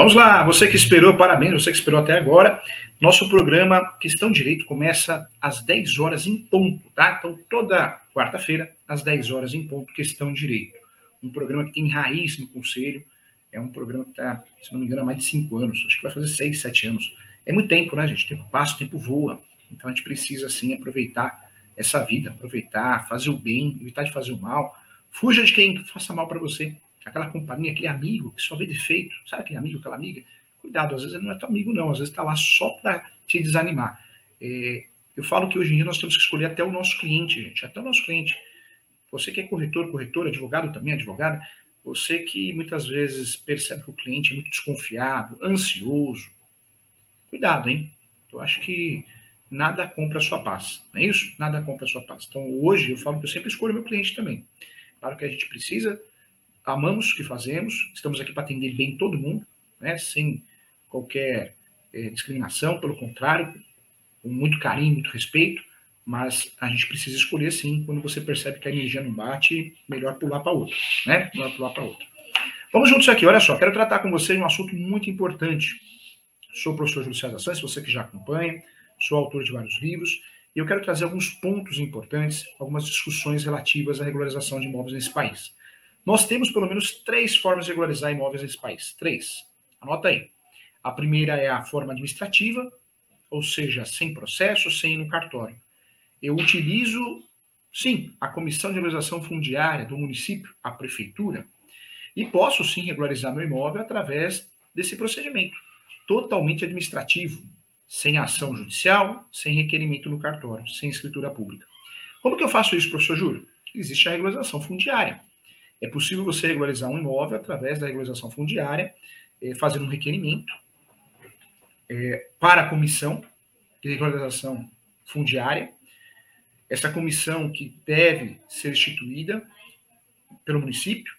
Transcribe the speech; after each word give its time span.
Vamos 0.00 0.14
lá, 0.14 0.42
você 0.42 0.66
que 0.66 0.76
esperou, 0.76 1.14
parabéns, 1.14 1.52
você 1.52 1.70
que 1.70 1.76
esperou 1.76 2.00
até 2.00 2.16
agora. 2.16 2.62
Nosso 2.98 3.28
programa 3.28 3.84
Questão 4.00 4.32
Direito 4.32 4.64
começa 4.64 5.28
às 5.38 5.62
10 5.62 5.98
horas 5.98 6.26
em 6.26 6.38
ponto, 6.38 6.88
tá? 6.94 7.16
Então, 7.18 7.38
toda 7.50 8.00
quarta-feira, 8.14 8.74
às 8.88 9.02
10 9.02 9.30
horas 9.30 9.52
em 9.52 9.66
ponto, 9.66 9.92
Questão 9.92 10.32
Direito. 10.32 10.72
Um 11.22 11.28
programa 11.28 11.66
que 11.66 11.72
tem 11.72 11.86
raiz 11.90 12.38
no 12.38 12.48
Conselho, 12.48 13.04
é 13.52 13.60
um 13.60 13.68
programa 13.68 14.04
que 14.04 14.12
está, 14.12 14.42
se 14.62 14.72
não 14.72 14.80
me 14.80 14.86
engano, 14.86 15.02
há 15.02 15.04
mais 15.04 15.18
de 15.18 15.24
5 15.24 15.54
anos, 15.58 15.84
acho 15.86 15.96
que 15.96 16.02
vai 16.02 16.12
fazer 16.12 16.28
6, 16.28 16.62
7 16.62 16.86
anos. 16.86 17.14
É 17.44 17.52
muito 17.52 17.68
tempo, 17.68 17.94
né, 17.94 18.08
gente? 18.08 18.24
O 18.24 18.28
tempo 18.28 18.48
passa, 18.50 18.76
o 18.76 18.78
tempo 18.78 18.98
voa. 18.98 19.38
Então, 19.70 19.90
a 19.90 19.92
gente 19.92 20.02
precisa, 20.02 20.46
assim, 20.46 20.72
aproveitar 20.72 21.46
essa 21.76 22.02
vida, 22.02 22.30
aproveitar, 22.30 23.06
fazer 23.06 23.28
o 23.28 23.36
bem, 23.36 23.76
evitar 23.78 24.04
de 24.04 24.12
fazer 24.14 24.32
o 24.32 24.40
mal. 24.40 24.74
Fuja 25.10 25.44
de 25.44 25.52
quem 25.52 25.76
faça 25.84 26.14
mal 26.14 26.26
para 26.26 26.38
você 26.38 26.74
aquela 27.04 27.30
companhia, 27.30 27.72
aquele 27.72 27.88
amigo 27.88 28.32
que 28.32 28.42
só 28.42 28.56
vê 28.56 28.66
defeito, 28.66 29.14
sabe 29.26 29.42
aquele 29.42 29.58
amigo, 29.58 29.78
aquela 29.78 29.96
amiga? 29.96 30.22
Cuidado, 30.60 30.94
às 30.94 31.02
vezes 31.02 31.16
ele 31.16 31.24
não 31.24 31.32
é 31.32 31.38
teu 31.38 31.48
amigo, 31.48 31.72
não, 31.72 31.90
às 31.90 31.98
vezes 31.98 32.10
está 32.10 32.22
lá 32.22 32.36
só 32.36 32.70
para 32.70 33.04
te 33.26 33.42
desanimar. 33.42 34.04
É, 34.40 34.84
eu 35.16 35.24
falo 35.24 35.48
que 35.48 35.58
hoje 35.58 35.72
em 35.72 35.76
dia 35.76 35.84
nós 35.84 35.98
temos 35.98 36.16
que 36.16 36.22
escolher 36.22 36.46
até 36.46 36.62
o 36.62 36.70
nosso 36.70 36.98
cliente, 36.98 37.42
gente, 37.42 37.64
até 37.64 37.80
o 37.80 37.82
nosso 37.82 38.04
cliente. 38.04 38.36
Você 39.10 39.32
que 39.32 39.40
é 39.40 39.46
corretor, 39.46 39.90
corretor, 39.90 40.26
advogado 40.26 40.72
também, 40.72 40.94
advogada, 40.94 41.40
você 41.84 42.20
que 42.20 42.52
muitas 42.52 42.86
vezes 42.86 43.36
percebe 43.36 43.82
que 43.82 43.90
o 43.90 43.94
cliente 43.94 44.32
é 44.32 44.34
muito 44.34 44.50
desconfiado, 44.50 45.38
ansioso, 45.42 46.30
cuidado, 47.28 47.68
hein? 47.68 47.90
Eu 48.32 48.40
acho 48.40 48.60
que 48.60 49.04
nada 49.50 49.86
compra 49.88 50.18
a 50.18 50.22
sua 50.22 50.42
paz, 50.42 50.84
não 50.92 51.00
é 51.00 51.06
isso? 51.06 51.34
Nada 51.38 51.60
compra 51.62 51.84
a 51.84 51.88
sua 51.88 52.02
paz. 52.02 52.26
Então, 52.28 52.48
hoje 52.60 52.92
eu 52.92 52.96
falo 52.96 53.18
que 53.18 53.26
eu 53.26 53.30
sempre 53.30 53.48
escolho 53.48 53.74
meu 53.74 53.82
cliente 53.82 54.14
também. 54.14 54.46
Claro 55.00 55.16
que 55.16 55.24
a 55.24 55.28
gente 55.28 55.48
precisa 55.48 56.00
amamos 56.64 57.12
o 57.12 57.16
que 57.16 57.24
fazemos, 57.24 57.90
estamos 57.94 58.20
aqui 58.20 58.32
para 58.32 58.42
atender 58.42 58.74
bem 58.74 58.96
todo 58.96 59.18
mundo, 59.18 59.46
né, 59.80 59.96
sem 59.98 60.44
qualquer 60.88 61.56
é, 61.92 62.10
discriminação, 62.10 62.80
pelo 62.80 62.96
contrário, 62.96 63.54
com 64.22 64.28
muito 64.28 64.58
carinho, 64.58 64.94
muito 64.94 65.10
respeito, 65.10 65.62
mas 66.04 66.52
a 66.60 66.68
gente 66.68 66.86
precisa 66.86 67.16
escolher 67.16 67.52
sim, 67.52 67.84
quando 67.84 68.00
você 68.00 68.20
percebe 68.20 68.58
que 68.58 68.68
a 68.68 68.72
energia 68.72 69.02
não 69.02 69.12
bate, 69.12 69.76
melhor 69.88 70.18
pular 70.18 70.40
para 70.40 70.52
outra, 70.52 70.74
né? 71.06 71.30
Melhor 71.34 71.54
pular 71.56 71.70
para 71.70 71.84
outra. 71.84 72.06
Vamos 72.72 72.88
juntos 72.88 73.08
aqui, 73.08 73.26
olha 73.26 73.40
só, 73.40 73.56
quero 73.56 73.72
tratar 73.72 74.00
com 74.00 74.10
você 74.10 74.36
um 74.36 74.44
assunto 74.44 74.74
muito 74.74 75.08
importante. 75.10 75.80
Sou 76.52 76.74
professor 76.74 77.02
Júlio 77.02 77.16
César 77.16 77.38
Santos, 77.38 77.60
você 77.60 77.80
que 77.82 77.90
já 77.90 78.02
acompanha, 78.02 78.62
sou 78.98 79.18
autor 79.18 79.44
de 79.44 79.52
vários 79.52 79.80
livros, 79.80 80.20
e 80.54 80.58
eu 80.58 80.66
quero 80.66 80.82
trazer 80.82 81.04
alguns 81.04 81.30
pontos 81.30 81.78
importantes, 81.78 82.44
algumas 82.58 82.84
discussões 82.84 83.44
relativas 83.44 84.00
à 84.00 84.04
regularização 84.04 84.60
de 84.60 84.66
imóveis 84.66 84.94
nesse 84.94 85.12
país. 85.12 85.54
Nós 86.04 86.26
temos 86.26 86.50
pelo 86.50 86.66
menos 86.66 86.92
três 87.04 87.36
formas 87.36 87.66
de 87.66 87.72
regularizar 87.72 88.10
imóveis 88.10 88.42
nesse 88.42 88.58
país. 88.58 88.94
Três. 88.98 89.44
Anota 89.80 90.08
aí. 90.08 90.30
A 90.82 90.90
primeira 90.90 91.36
é 91.36 91.48
a 91.48 91.62
forma 91.62 91.92
administrativa, 91.92 92.70
ou 93.30 93.42
seja, 93.42 93.84
sem 93.84 94.14
processo, 94.14 94.70
sem 94.70 94.94
ir 94.94 94.96
no 94.96 95.08
cartório. 95.08 95.56
Eu 96.22 96.34
utilizo, 96.34 97.22
sim, 97.72 98.14
a 98.20 98.28
comissão 98.28 98.70
de 98.70 98.76
regularização 98.76 99.22
fundiária 99.22 99.84
do 99.84 99.96
município, 99.96 100.54
a 100.62 100.70
prefeitura, 100.70 101.46
e 102.16 102.26
posso 102.26 102.64
sim 102.64 102.82
regularizar 102.82 103.34
meu 103.34 103.44
imóvel 103.44 103.82
através 103.82 104.50
desse 104.74 104.96
procedimento, 104.96 105.56
totalmente 106.06 106.64
administrativo, 106.64 107.42
sem 107.86 108.18
ação 108.18 108.56
judicial, 108.56 109.28
sem 109.32 109.54
requerimento 109.54 110.08
no 110.08 110.18
cartório, 110.18 110.66
sem 110.68 110.88
escritura 110.88 111.30
pública. 111.30 111.66
Como 112.22 112.36
que 112.36 112.44
eu 112.44 112.48
faço 112.48 112.76
isso, 112.76 112.90
professor 112.90 113.16
Júlio? 113.16 113.46
Existe 113.74 114.08
a 114.08 114.12
regularização 114.12 114.60
fundiária. 114.60 115.20
É 115.80 115.88
possível 115.88 116.24
você 116.24 116.46
regularizar 116.46 116.90
um 116.90 116.98
imóvel 116.98 117.38
através 117.38 117.78
da 117.78 117.86
regularização 117.86 118.30
fundiária, 118.30 118.94
é, 119.40 119.54
fazendo 119.54 119.86
um 119.86 119.88
requerimento 119.88 120.52
é, 121.88 122.28
para 122.38 122.62
a 122.62 122.68
comissão 122.68 123.24
de 123.82 123.88
regularização 123.90 124.68
fundiária. 125.04 125.70
Essa 126.68 126.90
comissão 126.90 127.50
que 127.50 127.74
deve 127.86 128.38
ser 128.48 128.72
instituída 128.72 129.42
pelo 130.44 130.60
município, 130.60 131.12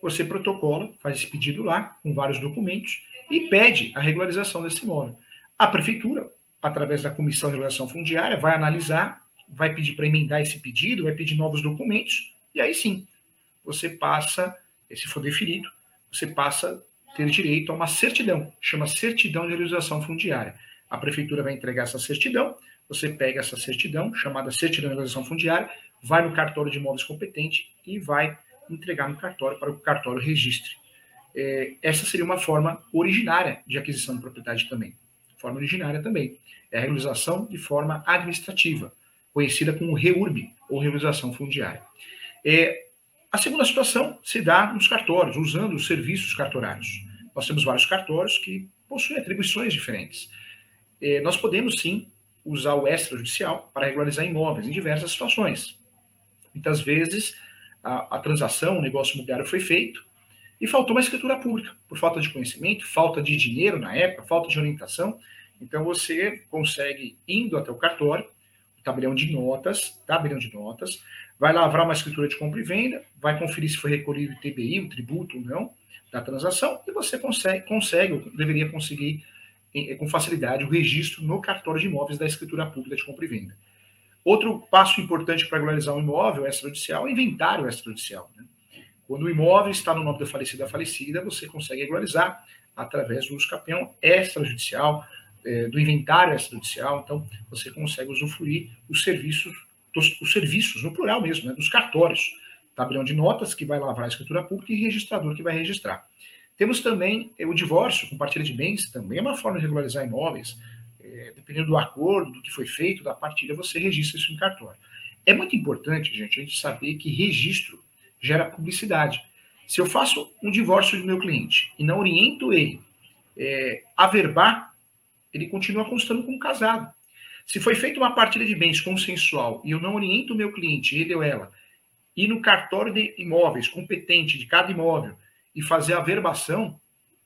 você 0.00 0.24
protocola, 0.24 0.92
faz 1.00 1.18
esse 1.18 1.26
pedido 1.26 1.62
lá, 1.62 1.98
com 2.02 2.12
vários 2.12 2.38
documentos, 2.38 3.02
e 3.30 3.48
pede 3.48 3.92
a 3.94 4.00
regularização 4.00 4.62
desse 4.62 4.82
imóvel. 4.82 5.18
A 5.58 5.66
prefeitura, 5.66 6.30
através 6.60 7.02
da 7.02 7.10
comissão 7.10 7.48
de 7.48 7.54
regulação 7.54 7.88
fundiária, 7.88 8.36
vai 8.36 8.54
analisar, 8.54 9.24
vai 9.48 9.74
pedir 9.74 9.94
para 9.94 10.06
emendar 10.06 10.40
esse 10.40 10.58
pedido, 10.58 11.04
vai 11.04 11.12
pedir 11.12 11.36
novos 11.36 11.62
documentos, 11.62 12.34
e 12.54 12.60
aí 12.60 12.74
sim, 12.74 13.06
você 13.64 13.88
passa, 13.88 14.56
se 14.94 15.06
for 15.06 15.20
deferido, 15.20 15.68
você 16.12 16.26
passa 16.26 16.82
a 17.08 17.12
ter 17.14 17.26
direito 17.26 17.72
a 17.72 17.74
uma 17.74 17.86
certidão, 17.86 18.52
chama 18.60 18.86
certidão 18.86 19.42
de 19.44 19.48
realização 19.48 20.02
fundiária. 20.02 20.54
A 20.88 20.98
prefeitura 20.98 21.42
vai 21.42 21.52
entregar 21.52 21.84
essa 21.84 21.98
certidão, 21.98 22.56
você 22.88 23.08
pega 23.08 23.40
essa 23.40 23.56
certidão, 23.56 24.14
chamada 24.14 24.50
certidão 24.50 24.90
de 24.90 24.96
realização 24.96 25.24
fundiária, 25.24 25.70
vai 26.02 26.26
no 26.26 26.34
cartório 26.34 26.70
de 26.70 26.78
imóveis 26.78 27.02
competente 27.02 27.72
e 27.86 27.98
vai 27.98 28.38
entregar 28.68 29.08
no 29.08 29.16
cartório 29.16 29.58
para 29.58 29.70
o 29.70 29.78
cartório 29.80 30.20
registre. 30.20 30.72
É, 31.34 31.74
essa 31.82 32.04
seria 32.06 32.24
uma 32.24 32.38
forma 32.38 32.82
originária 32.92 33.62
de 33.66 33.78
aquisição 33.78 34.14
de 34.14 34.20
propriedade 34.20 34.68
também. 34.68 34.96
Forma 35.38 35.56
originária 35.56 36.02
também. 36.02 36.38
É 36.70 36.78
a 36.78 36.80
realização 36.80 37.46
de 37.46 37.58
forma 37.58 38.04
administrativa, 38.06 38.92
conhecida 39.32 39.72
como 39.72 39.94
REURB, 39.94 40.52
ou 40.68 40.78
realização 40.78 41.32
fundiária. 41.32 41.82
É, 42.44 42.83
a 43.34 43.36
segunda 43.36 43.64
situação 43.64 44.16
se 44.22 44.40
dá 44.40 44.72
nos 44.72 44.86
cartórios, 44.86 45.36
usando 45.36 45.74
os 45.74 45.88
serviços 45.88 46.32
cartorários. 46.36 47.04
Nós 47.34 47.44
temos 47.44 47.64
vários 47.64 47.84
cartórios 47.84 48.38
que 48.38 48.70
possuem 48.88 49.18
atribuições 49.18 49.72
diferentes. 49.72 50.30
É, 51.02 51.20
nós 51.20 51.36
podemos, 51.36 51.80
sim, 51.80 52.12
usar 52.44 52.74
o 52.74 52.86
extrajudicial 52.86 53.72
para 53.74 53.86
regularizar 53.86 54.24
imóveis 54.24 54.68
em 54.68 54.70
diversas 54.70 55.10
situações. 55.10 55.76
Muitas 56.54 56.80
vezes, 56.80 57.36
a, 57.82 58.18
a 58.18 58.20
transação, 58.20 58.78
o 58.78 58.80
negócio 58.80 59.14
imobiliário 59.14 59.44
foi 59.44 59.58
feito 59.58 60.06
e 60.60 60.68
faltou 60.68 60.94
uma 60.94 61.00
escritura 61.00 61.36
pública, 61.36 61.74
por 61.88 61.98
falta 61.98 62.20
de 62.20 62.32
conhecimento, 62.32 62.86
falta 62.86 63.20
de 63.20 63.36
dinheiro 63.36 63.80
na 63.80 63.96
época, 63.96 64.28
falta 64.28 64.48
de 64.48 64.60
orientação. 64.60 65.18
Então, 65.60 65.82
você 65.82 66.44
consegue, 66.48 67.18
indo 67.26 67.56
até 67.56 67.72
o 67.72 67.74
cartório, 67.74 68.28
tabelião 68.84 69.14
de 69.14 69.32
notas, 69.32 70.00
tabelião 70.06 70.38
de 70.38 70.52
notas, 70.54 71.02
vai 71.38 71.52
lavrar 71.52 71.84
uma 71.84 71.92
escritura 71.92 72.28
de 72.28 72.36
compra 72.36 72.60
e 72.60 72.62
venda, 72.62 73.02
vai 73.20 73.38
conferir 73.38 73.70
se 73.70 73.76
foi 73.76 73.90
recolhido 73.90 74.34
o 74.34 74.36
TBI, 74.36 74.80
o 74.80 74.88
tributo 74.88 75.36
ou 75.36 75.42
não 75.42 75.70
da 76.12 76.20
transação, 76.20 76.80
e 76.86 76.92
você 76.92 77.18
consegue, 77.18 77.66
consegue 77.66 78.12
ou 78.12 78.20
deveria 78.36 78.68
conseguir 78.68 79.24
com 79.98 80.08
facilidade 80.08 80.62
o 80.62 80.68
registro 80.68 81.24
no 81.24 81.40
cartório 81.40 81.80
de 81.80 81.88
imóveis 81.88 82.16
da 82.16 82.24
escritura 82.24 82.64
pública 82.66 82.94
de 82.94 83.04
compra 83.04 83.24
e 83.24 83.28
venda. 83.28 83.56
Outro 84.24 84.60
passo 84.70 85.00
importante 85.00 85.46
para 85.46 85.58
regularizar 85.58 85.94
um 85.94 86.00
imóvel 86.00 86.46
extrajudicial 86.46 87.02
é 87.02 87.10
o 87.10 87.12
inventário 87.12 87.68
extrajudicial. 87.68 88.30
Né? 88.36 88.44
Quando 89.06 89.24
o 89.24 89.30
imóvel 89.30 89.72
está 89.72 89.92
no 89.92 90.04
nome 90.04 90.18
do 90.18 90.26
falecido 90.26 90.62
da 90.62 90.68
falecida, 90.68 91.22
você 91.22 91.46
consegue 91.46 91.82
regularizar 91.82 92.42
através 92.76 93.26
do 93.26 93.36
uso 93.36 93.48
extrajudicial, 94.00 95.04
é, 95.44 95.68
do 95.68 95.78
inventário 95.78 96.34
extrajudicial, 96.34 97.02
então 97.04 97.26
você 97.50 97.70
consegue 97.70 98.10
usufruir 98.10 98.70
os 98.88 99.02
serviços 99.02 99.54
dos, 99.94 100.18
dos 100.18 100.32
serviços, 100.32 100.82
no 100.82 100.92
plural 100.92 101.20
mesmo, 101.22 101.48
né, 101.48 101.54
dos 101.54 101.68
cartórios. 101.68 102.34
Tabelião 102.74 103.04
de 103.04 103.14
notas, 103.14 103.54
que 103.54 103.64
vai 103.64 103.78
lavrar 103.78 104.06
a 104.06 104.08
escritura 104.08 104.42
pública, 104.42 104.72
e 104.72 104.82
registrador, 104.82 105.34
que 105.36 105.42
vai 105.42 105.56
registrar. 105.56 106.04
Temos 106.56 106.80
também 106.80 107.32
eh, 107.38 107.46
o 107.46 107.54
divórcio, 107.54 108.08
com 108.08 108.16
partilha 108.16 108.44
de 108.44 108.52
bens, 108.52 108.90
também 108.90 109.18
é 109.18 109.22
uma 109.22 109.36
forma 109.36 109.58
de 109.58 109.64
regularizar 109.64 110.04
imóveis. 110.04 110.58
É, 111.00 111.32
dependendo 111.36 111.66
do 111.66 111.76
acordo, 111.76 112.32
do 112.32 112.42
que 112.42 112.50
foi 112.50 112.66
feito, 112.66 113.04
da 113.04 113.14
partilha, 113.14 113.54
você 113.54 113.78
registra 113.78 114.18
isso 114.18 114.32
em 114.32 114.36
cartório. 114.36 114.80
É 115.26 115.32
muito 115.32 115.54
importante, 115.54 116.14
gente, 116.14 116.40
a 116.40 116.42
gente 116.42 116.58
saber 116.58 116.94
que 116.94 117.10
registro 117.10 117.82
gera 118.20 118.46
publicidade. 118.46 119.22
Se 119.66 119.80
eu 119.80 119.86
faço 119.86 120.32
um 120.42 120.50
divórcio 120.50 120.98
do 120.98 121.04
meu 121.04 121.18
cliente 121.18 121.72
e 121.78 121.84
não 121.84 122.00
oriento 122.00 122.52
ele 122.52 122.80
é, 123.36 123.82
a 123.96 124.06
verbar, 124.06 124.74
ele 125.32 125.48
continua 125.48 125.84
constando 125.84 126.22
como 126.22 126.38
casado. 126.38 126.92
Se 127.46 127.60
foi 127.60 127.74
feita 127.74 127.98
uma 127.98 128.14
partilha 128.14 128.46
de 128.46 128.54
bens 128.54 128.80
consensual 128.80 129.62
e 129.64 129.70
eu 129.70 129.80
não 129.80 129.94
oriento 129.94 130.32
o 130.32 130.36
meu 130.36 130.52
cliente, 130.52 130.96
ele 130.96 131.14
ou 131.14 131.22
ela, 131.22 131.52
ir 132.16 132.28
no 132.28 132.40
cartório 132.40 132.92
de 132.92 133.14
imóveis 133.18 133.68
competente 133.68 134.38
de 134.38 134.46
cada 134.46 134.70
imóvel 134.70 135.16
e 135.54 135.62
fazer 135.62 135.94
a 135.94 136.00
verbação 136.00 136.80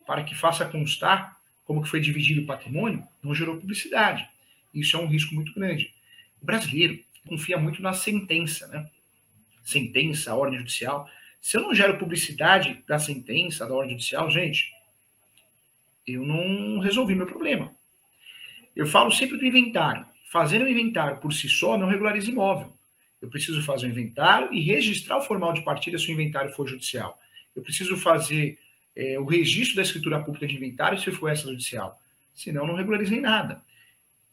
para 0.07 0.25
que 0.25 0.35
faça 0.35 0.65
constar 0.67 1.39
como 1.65 1.83
que 1.83 1.89
foi 1.89 2.01
dividido 2.01 2.41
o 2.41 2.47
patrimônio, 2.47 3.07
não 3.23 3.35
gerou 3.35 3.59
publicidade. 3.59 4.27
Isso 4.73 4.97
é 4.97 5.01
um 5.01 5.07
risco 5.07 5.35
muito 5.35 5.53
grande. 5.53 5.93
O 6.41 6.47
brasileiro 6.47 6.99
confia 7.27 7.59
muito 7.59 7.83
na 7.83 7.93
sentença, 7.93 8.67
né? 8.69 8.89
Sentença, 9.63 10.35
ordem 10.35 10.59
judicial. 10.59 11.09
Se 11.41 11.59
eu 11.59 11.61
não 11.61 11.75
gero 11.75 11.99
publicidade 11.99 12.83
da 12.87 12.99
sentença, 12.99 13.67
da 13.67 13.75
ordem 13.75 13.93
judicial, 13.93 14.31
gente, 14.31 14.73
eu 16.07 16.25
não 16.25 16.79
resolvi 16.79 17.15
meu 17.15 17.27
problema. 17.27 17.75
Eu 18.75 18.87
falo 18.87 19.11
sempre 19.13 19.37
do 19.37 19.45
inventário. 19.45 20.07
Fazer 20.31 20.63
um 20.63 20.69
inventário 20.69 21.19
por 21.19 21.33
si 21.33 21.49
só 21.49 21.79
não 21.79 21.89
regulariza 21.89 22.31
imóvel. 22.31 22.73
Eu 23.21 23.29
preciso 23.29 23.63
fazer 23.63 23.87
um 23.87 23.91
inventário 23.91 24.53
e 24.53 24.61
registrar 24.61 25.19
o 25.19 25.23
formal 25.23 25.53
de 25.53 25.63
partilha 25.63 25.99
se 25.99 26.09
o 26.09 26.13
inventário 26.13 26.53
for 26.53 26.69
judicial. 26.69 27.19
Eu 27.57 27.63
preciso 27.63 27.97
fazer 27.97 28.59
é, 28.95 29.19
o 29.19 29.25
registro 29.25 29.77
da 29.77 29.83
escritura 29.83 30.23
pública 30.23 30.47
de 30.47 30.55
inventário 30.55 30.99
se 30.99 31.11
for 31.11 31.33
extrajudicial. 31.33 32.01
Senão, 32.35 32.67
não 32.67 32.75
regularizei 32.75 33.21
nada. 33.21 33.63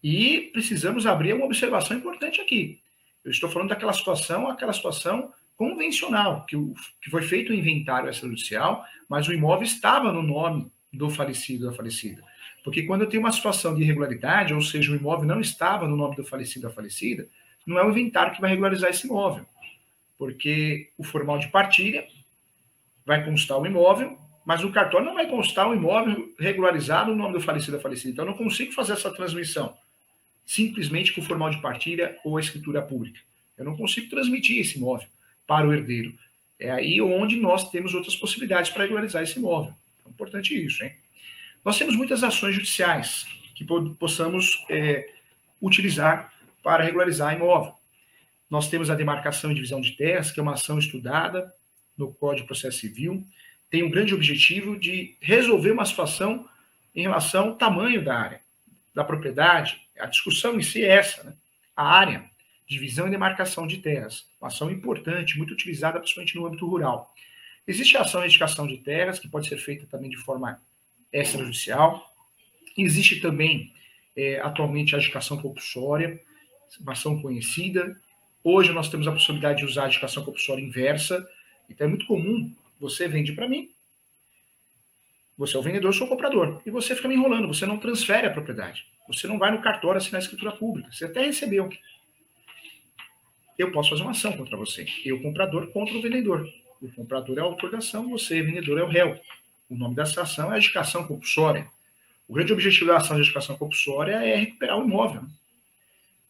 E 0.04 0.50
precisamos 0.54 1.06
abrir 1.08 1.34
uma 1.34 1.46
observação 1.46 1.98
importante 1.98 2.42
aqui. 2.42 2.80
Eu 3.24 3.32
estou 3.32 3.50
falando 3.50 3.70
daquela 3.70 3.94
situação, 3.94 4.48
aquela 4.48 4.74
situação 4.74 5.34
convencional, 5.56 6.46
que, 6.46 6.56
o, 6.56 6.74
que 7.02 7.10
foi 7.10 7.24
feito 7.24 7.52
o 7.52 7.56
inventário 7.56 8.10
extrajudicial, 8.10 8.86
mas 9.10 9.28
o 9.28 9.34
imóvel 9.34 9.64
estava 9.64 10.12
no 10.12 10.22
nome 10.22 10.70
do 10.92 11.10
falecido 11.10 11.66
ou 11.66 11.72
da 11.72 11.78
falecida. 11.78 12.22
Porque 12.66 12.82
quando 12.82 13.02
eu 13.02 13.08
tenho 13.08 13.22
uma 13.22 13.32
situação 13.32 13.76
de 13.76 13.84
irregularidade, 13.84 14.52
ou 14.52 14.60
seja, 14.60 14.92
o 14.92 14.96
imóvel 14.96 15.28
não 15.28 15.40
estava 15.40 15.88
no 15.88 15.96
nome 15.96 16.16
do 16.16 16.26
falecido 16.26 16.66
ou 16.66 16.72
da 16.72 16.76
falecida, 16.76 17.30
não 17.64 17.78
é 17.78 17.86
o 17.86 17.92
inventário 17.92 18.34
que 18.34 18.42
vai 18.42 18.50
regularizar 18.50 18.90
esse 18.90 19.06
imóvel. 19.06 19.46
Porque 20.18 20.90
o 20.98 21.04
formal 21.04 21.38
de 21.38 21.48
partilha 21.50 22.08
vai 23.06 23.24
constar 23.24 23.60
o 23.60 23.68
imóvel, 23.68 24.18
mas 24.44 24.64
o 24.64 24.72
cartório 24.72 25.06
não 25.06 25.14
vai 25.14 25.30
constar 25.30 25.70
o 25.70 25.76
imóvel 25.76 26.34
regularizado 26.40 27.12
no 27.12 27.18
nome 27.18 27.34
do 27.34 27.42
falecido 27.42 27.74
ou 27.74 27.78
da 27.78 27.84
falecida. 27.84 28.12
Então, 28.12 28.26
eu 28.26 28.32
não 28.32 28.38
consigo 28.38 28.72
fazer 28.72 28.94
essa 28.94 29.14
transmissão 29.14 29.78
simplesmente 30.44 31.14
com 31.14 31.22
o 31.22 31.24
formal 31.24 31.52
de 31.52 31.62
partilha 31.62 32.18
ou 32.26 32.36
a 32.36 32.42
escritura 32.42 32.82
pública. 32.82 33.20
Eu 33.56 33.66
não 33.66 33.78
consigo 33.78 34.10
transmitir 34.10 34.60
esse 34.60 34.78
imóvel 34.78 35.08
para 35.46 35.68
o 35.68 35.74
herdeiro. 35.74 36.18
É 36.60 36.72
aí 36.72 37.00
onde 37.00 37.36
nós 37.36 37.70
temos 37.70 37.94
outras 37.94 38.16
possibilidades 38.16 38.72
para 38.72 38.84
regularizar 38.84 39.22
esse 39.22 39.38
imóvel. 39.38 39.72
É 40.04 40.10
importante 40.10 40.54
isso, 40.66 40.84
hein? 40.84 40.94
Nós 41.66 41.80
temos 41.80 41.96
muitas 41.96 42.24
ações 42.24 42.54
judiciais 42.54 43.26
que 43.56 43.66
possamos 43.98 44.64
é, 44.70 45.10
utilizar 45.60 46.32
para 46.62 46.84
regularizar 46.84 47.36
imóvel. 47.36 47.74
Nós 48.48 48.70
temos 48.70 48.92
a 48.92 48.96
demarcação 48.96 49.52
e 49.52 49.56
divisão 49.56 49.82
de 49.82 49.94
terras, 49.94 50.32
que 50.32 50.40
é 50.40 50.44
uma 50.44 50.54
ação 50.54 50.78
estudada 50.78 51.52
no 51.98 52.14
Código 52.14 52.44
de 52.44 52.48
Processo 52.48 52.80
Civil, 52.80 53.26
tem 53.70 53.82
um 53.82 53.90
grande 53.90 54.14
objetivo 54.14 54.78
de 54.78 55.18
resolver 55.20 55.72
uma 55.72 55.86
situação 55.86 56.48
em 56.94 57.02
relação 57.02 57.50
ao 57.50 57.56
tamanho 57.56 58.04
da 58.04 58.16
área, 58.16 58.42
da 58.94 59.04
propriedade. 59.04 59.82
A 59.98 60.06
discussão 60.06 60.56
em 60.56 60.62
si 60.62 60.84
é 60.84 60.90
essa, 60.90 61.24
né? 61.24 61.34
A 61.76 61.84
área 61.84 62.30
divisão 62.68 63.08
e 63.08 63.12
demarcação 63.12 63.66
de 63.66 63.78
terras, 63.78 64.28
uma 64.40 64.48
ação 64.48 64.72
importante, 64.72 65.38
muito 65.38 65.54
utilizada 65.54 66.00
principalmente 66.00 66.36
no 66.36 66.46
âmbito 66.46 66.68
rural. 66.68 67.14
Existe 67.68 67.98
a 67.98 68.02
ação 68.02 68.22
de 68.22 68.28
edificação 68.28 68.68
de 68.68 68.78
terras, 68.78 69.20
que 69.20 69.28
pode 69.28 69.48
ser 69.48 69.58
feita 69.58 69.86
também 69.88 70.10
de 70.10 70.18
forma 70.18 70.62
extrajudicial. 71.22 72.14
Existe 72.78 73.20
também, 73.22 73.74
é, 74.16 74.40
atualmente, 74.42 74.96
a 74.96 74.98
edificação 74.98 75.38
compulsória, 75.42 76.20
uma 76.80 76.94
ação 76.94 77.22
conhecida. 77.22 78.00
Hoje 78.44 78.72
nós 78.72 78.90
temos 78.90 79.08
a 79.08 79.12
possibilidade 79.12 79.60
de 79.60 79.66
usar 79.66 79.84
a 79.84 79.88
edificação 79.88 80.24
compulsória 80.24 80.62
inversa. 80.62 81.28
Então 81.70 81.88
é 81.88 81.90
muito 81.90 82.06
comum, 82.06 82.54
você 82.80 83.08
vende 83.08 83.34
para 83.34 83.48
mim, 83.48 83.72
você 85.38 85.56
é 85.56 85.60
o 85.60 85.64
vendedor, 85.64 85.90
eu 85.90 85.94
sou 85.94 86.08
o 86.08 86.10
comprador, 86.10 86.62
e 86.66 86.70
você 86.70 86.96
fica 86.96 87.08
me 87.08 87.16
enrolando, 87.16 87.48
você 87.48 87.66
não 87.66 87.78
transfere 87.78 88.28
a 88.28 88.32
propriedade. 88.32 88.86
Você 89.08 89.28
não 89.28 89.40
vai 89.40 89.52
no 89.52 89.62
cartório 89.62 89.98
assinar 89.98 90.22
a 90.22 90.24
escritura 90.24 90.52
pública. 90.52 90.92
Você 90.92 91.06
até 91.06 91.26
recebeu 91.26 91.70
eu 93.58 93.72
posso 93.72 93.90
fazer 93.90 94.02
uma 94.02 94.12
ação 94.12 94.34
contra 94.34 94.58
você. 94.58 94.86
Eu, 95.06 95.22
comprador, 95.22 95.68
contra 95.68 95.96
o 95.98 96.02
vendedor. 96.02 96.48
O 96.82 96.92
comprador 96.92 97.38
é 97.38 97.42
o 97.42 97.46
autor 97.46 97.72
da 97.72 97.78
ação, 97.78 98.10
você, 98.10 98.42
vendedor, 98.42 98.78
é 98.80 98.84
o 98.84 98.88
réu. 98.88 99.20
O 99.70 99.76
nome 99.76 99.96
dessa 99.96 100.22
ação 100.22 100.54
é 100.54 100.58
educação 100.58 101.06
compulsória. 101.06 101.68
O 102.28 102.34
grande 102.34 102.54
objetivo 102.54 102.88
da 102.88 102.98
ação 102.98 103.16
de 103.16 103.24
educação 103.24 103.58
compulsória 103.58 104.14
é 104.14 104.36
recuperar 104.36 104.78
o 104.78 104.84
imóvel. 104.84 105.24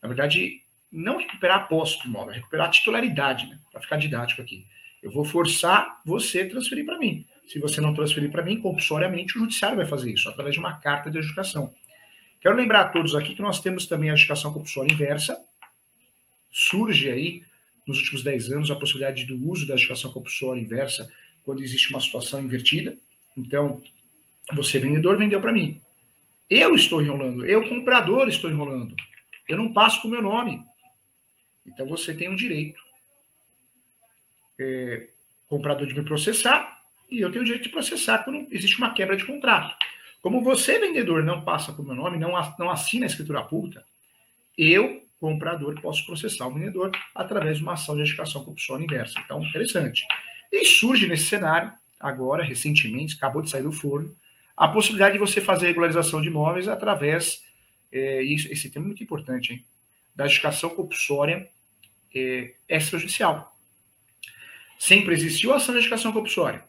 Na 0.02 0.08
verdade, 0.08 0.62
não 0.92 1.18
recuperar 1.18 1.58
a 1.58 1.64
posse 1.64 2.00
do 2.02 2.08
imóvel, 2.08 2.34
é 2.34 2.36
recuperar 2.38 2.68
a 2.68 2.72
titularidade, 2.72 3.48
né? 3.48 3.60
para 3.72 3.82
ficar 3.82 3.98
didático 3.98 4.42
aqui. 4.42 4.66
Eu 5.02 5.12
vou 5.12 5.26
forçar 5.26 6.02
você 6.06 6.42
a 6.42 6.50
transferir 6.50 6.86
para 6.86 6.98
mim. 6.98 7.26
Se 7.48 7.60
você 7.60 7.80
não 7.80 7.94
transferir 7.94 8.32
para 8.32 8.44
mim, 8.44 8.60
compulsoriamente, 8.60 9.36
o 9.38 9.40
judiciário 9.40 9.78
vai 9.78 9.86
fazer 9.86 10.12
isso, 10.12 10.28
através 10.30 10.56
de 10.56 10.60
uma 10.60 10.78
carta 10.78 11.12
de 11.12 11.18
educação. 11.18 11.74
Quero 12.42 12.56
lembrar 12.56 12.82
a 12.82 12.90
todos 12.90 13.16
aqui 13.16 13.36
que 13.36 13.42
nós 13.42 13.60
temos 13.60 13.86
também 13.86 14.10
a 14.10 14.14
educação 14.14 14.54
compulsória 14.54 14.94
inversa, 14.94 15.38
surge 16.52 17.10
aí, 17.10 17.44
nos 17.86 18.00
últimos 18.00 18.24
10 18.24 18.52
anos, 18.52 18.72
a 18.72 18.76
possibilidade 18.76 19.26
do 19.26 19.50
uso 19.50 19.68
da 19.68 19.76
educação 19.76 20.12
compulsória 20.12 20.62
inversa 20.62 21.12
quando 21.44 21.62
existe 21.62 21.90
uma 21.90 22.00
situação 22.00 22.42
invertida. 22.42 22.98
Então, 23.36 23.82
você, 24.54 24.80
vendedor, 24.80 25.18
vendeu 25.18 25.42
para 25.42 25.54
mim. 25.54 25.82
Eu 26.50 26.76
estou 26.76 27.02
enrolando, 27.02 27.46
eu, 27.46 27.68
comprador, 27.68 28.28
estou 28.28 28.50
enrolando. 28.50 28.96
Eu 29.48 29.58
não 29.58 29.74
passo 29.74 30.02
com 30.02 30.08
o 30.08 30.12
meu 30.12 30.22
nome. 30.22 30.64
Então, 31.66 31.88
você 31.88 32.14
tem 32.14 32.30
um 32.30 32.36
direito. 32.36 32.80
É, 34.60 35.10
comprador 35.48 35.86
de 35.86 35.94
me 35.94 36.04
processar 36.04 36.76
e 37.10 37.20
eu 37.20 37.32
tenho 37.32 37.42
o 37.42 37.46
direito 37.46 37.66
de 37.66 37.70
processar 37.70 38.20
quando 38.20 38.48
existe 38.52 38.78
uma 38.78 38.94
quebra 38.94 39.16
de 39.16 39.26
contrato. 39.26 39.76
Como 40.22 40.42
você, 40.42 40.80
vendedor, 40.80 41.24
não 41.24 41.44
passa 41.44 41.72
com 41.72 41.82
o 41.82 41.86
meu 41.86 41.96
nome, 41.96 42.18
não, 42.18 42.32
não 42.58 42.70
assina 42.70 43.06
a 43.06 43.08
escritura 43.08 43.44
pública, 43.44 43.86
eu 44.58 45.04
comprador 45.20 45.80
posso 45.82 46.06
processar 46.06 46.48
o 46.48 46.54
vendedor 46.54 46.92
através 47.14 47.58
de 47.58 47.64
uma 47.64 47.74
ação 47.74 47.96
de 47.96 48.02
edificação 48.02 48.44
compulsória 48.44 48.84
inversa. 48.84 49.20
Então, 49.24 49.44
interessante. 49.44 50.06
E 50.52 50.66
surge 50.66 51.08
nesse 51.08 51.26
cenário, 51.26 51.72
agora, 52.06 52.44
recentemente, 52.44 53.16
acabou 53.16 53.42
de 53.42 53.50
sair 53.50 53.64
do 53.64 53.72
forno, 53.72 54.16
a 54.56 54.68
possibilidade 54.68 55.14
de 55.14 55.20
você 55.20 55.42
fazer 55.42 55.68
regularização 55.68 56.22
de 56.22 56.28
imóveis 56.28 56.68
através, 56.68 57.44
é, 57.92 58.22
isso, 58.22 58.48
esse 58.52 58.70
tema 58.70 58.86
é 58.86 58.88
muito 58.88 59.04
importante, 59.04 59.54
hein, 59.54 59.66
da 60.16 60.26
edificação 60.26 60.70
compulsória 60.70 61.50
é, 62.14 62.54
extrajudicial. 62.70 63.58
Sempre 64.78 65.14
existiu 65.14 65.52
a 65.52 65.58
ação 65.58 65.74
de 65.74 65.80
edificação 65.80 66.12
compulsória. 66.12 66.64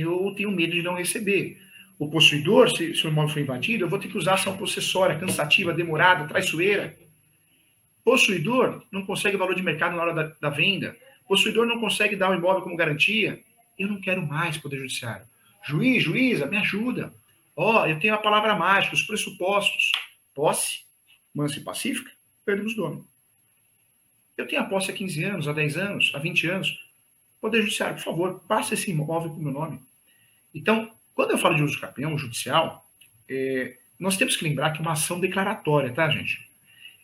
eu 0.00 0.32
tenho 0.36 0.50
medo 0.50 0.72
de 0.72 0.82
não 0.82 0.94
receber. 0.94 1.60
O 1.98 2.08
possuidor, 2.08 2.70
se, 2.70 2.94
se 2.94 3.06
o 3.06 3.10
imóvel 3.10 3.34
for 3.34 3.40
invadido, 3.40 3.84
eu 3.84 3.88
vou 3.88 3.98
ter 3.98 4.08
que 4.08 4.16
usar 4.16 4.34
ação 4.34 4.56
possessória, 4.56 5.18
cansativa, 5.18 5.72
demorada, 5.72 6.28
traiçoeira. 6.28 6.96
Possuidor 8.04 8.84
não 8.90 9.04
consegue 9.04 9.36
valor 9.36 9.54
de 9.54 9.62
mercado 9.62 9.96
na 9.96 10.02
hora 10.02 10.14
da, 10.14 10.36
da 10.40 10.50
venda. 10.50 10.96
Possuidor 11.26 11.66
não 11.66 11.80
consegue 11.80 12.16
dar 12.16 12.30
o 12.30 12.34
imóvel 12.34 12.62
como 12.62 12.76
garantia. 12.76 13.42
Eu 13.78 13.88
não 13.88 14.00
quero 14.00 14.26
mais 14.26 14.56
Poder 14.56 14.78
Judiciário. 14.78 15.26
Juiz, 15.62 16.02
juíza, 16.02 16.46
me 16.46 16.56
ajuda. 16.56 17.12
Ó, 17.54 17.82
oh, 17.82 17.86
eu 17.86 17.98
tenho 17.98 18.14
a 18.14 18.18
palavra 18.18 18.54
mágica, 18.54 18.94
os 18.94 19.02
pressupostos. 19.02 19.90
Posse, 20.34 20.84
mansa 21.34 21.58
e 21.58 21.62
pacífica, 21.62 22.10
perdemos 22.44 22.74
dono. 22.74 23.06
Eu 24.36 24.46
tenho 24.46 24.62
a 24.62 24.64
posse 24.64 24.90
há 24.90 24.94
15 24.94 25.24
anos, 25.24 25.48
há 25.48 25.52
10 25.52 25.76
anos, 25.76 26.12
há 26.14 26.18
20 26.18 26.46
anos. 26.46 26.88
Poder 27.40 27.60
Judiciário, 27.62 27.96
por 27.96 28.04
favor, 28.04 28.40
passe 28.46 28.74
esse 28.74 28.90
imóvel 28.90 29.30
para 29.30 29.40
o 29.40 29.42
meu 29.42 29.52
nome. 29.52 29.80
Então, 30.54 30.90
quando 31.14 31.32
eu 31.32 31.38
falo 31.38 31.56
de 31.56 31.62
uso 31.62 31.80
capião 31.80 32.16
judicial, 32.16 32.88
é, 33.28 33.76
nós 33.98 34.16
temos 34.16 34.36
que 34.36 34.44
lembrar 34.44 34.70
que 34.70 34.78
é 34.78 34.82
uma 34.82 34.92
ação 34.92 35.18
declaratória, 35.18 35.92
tá, 35.92 36.08
gente? 36.08 36.48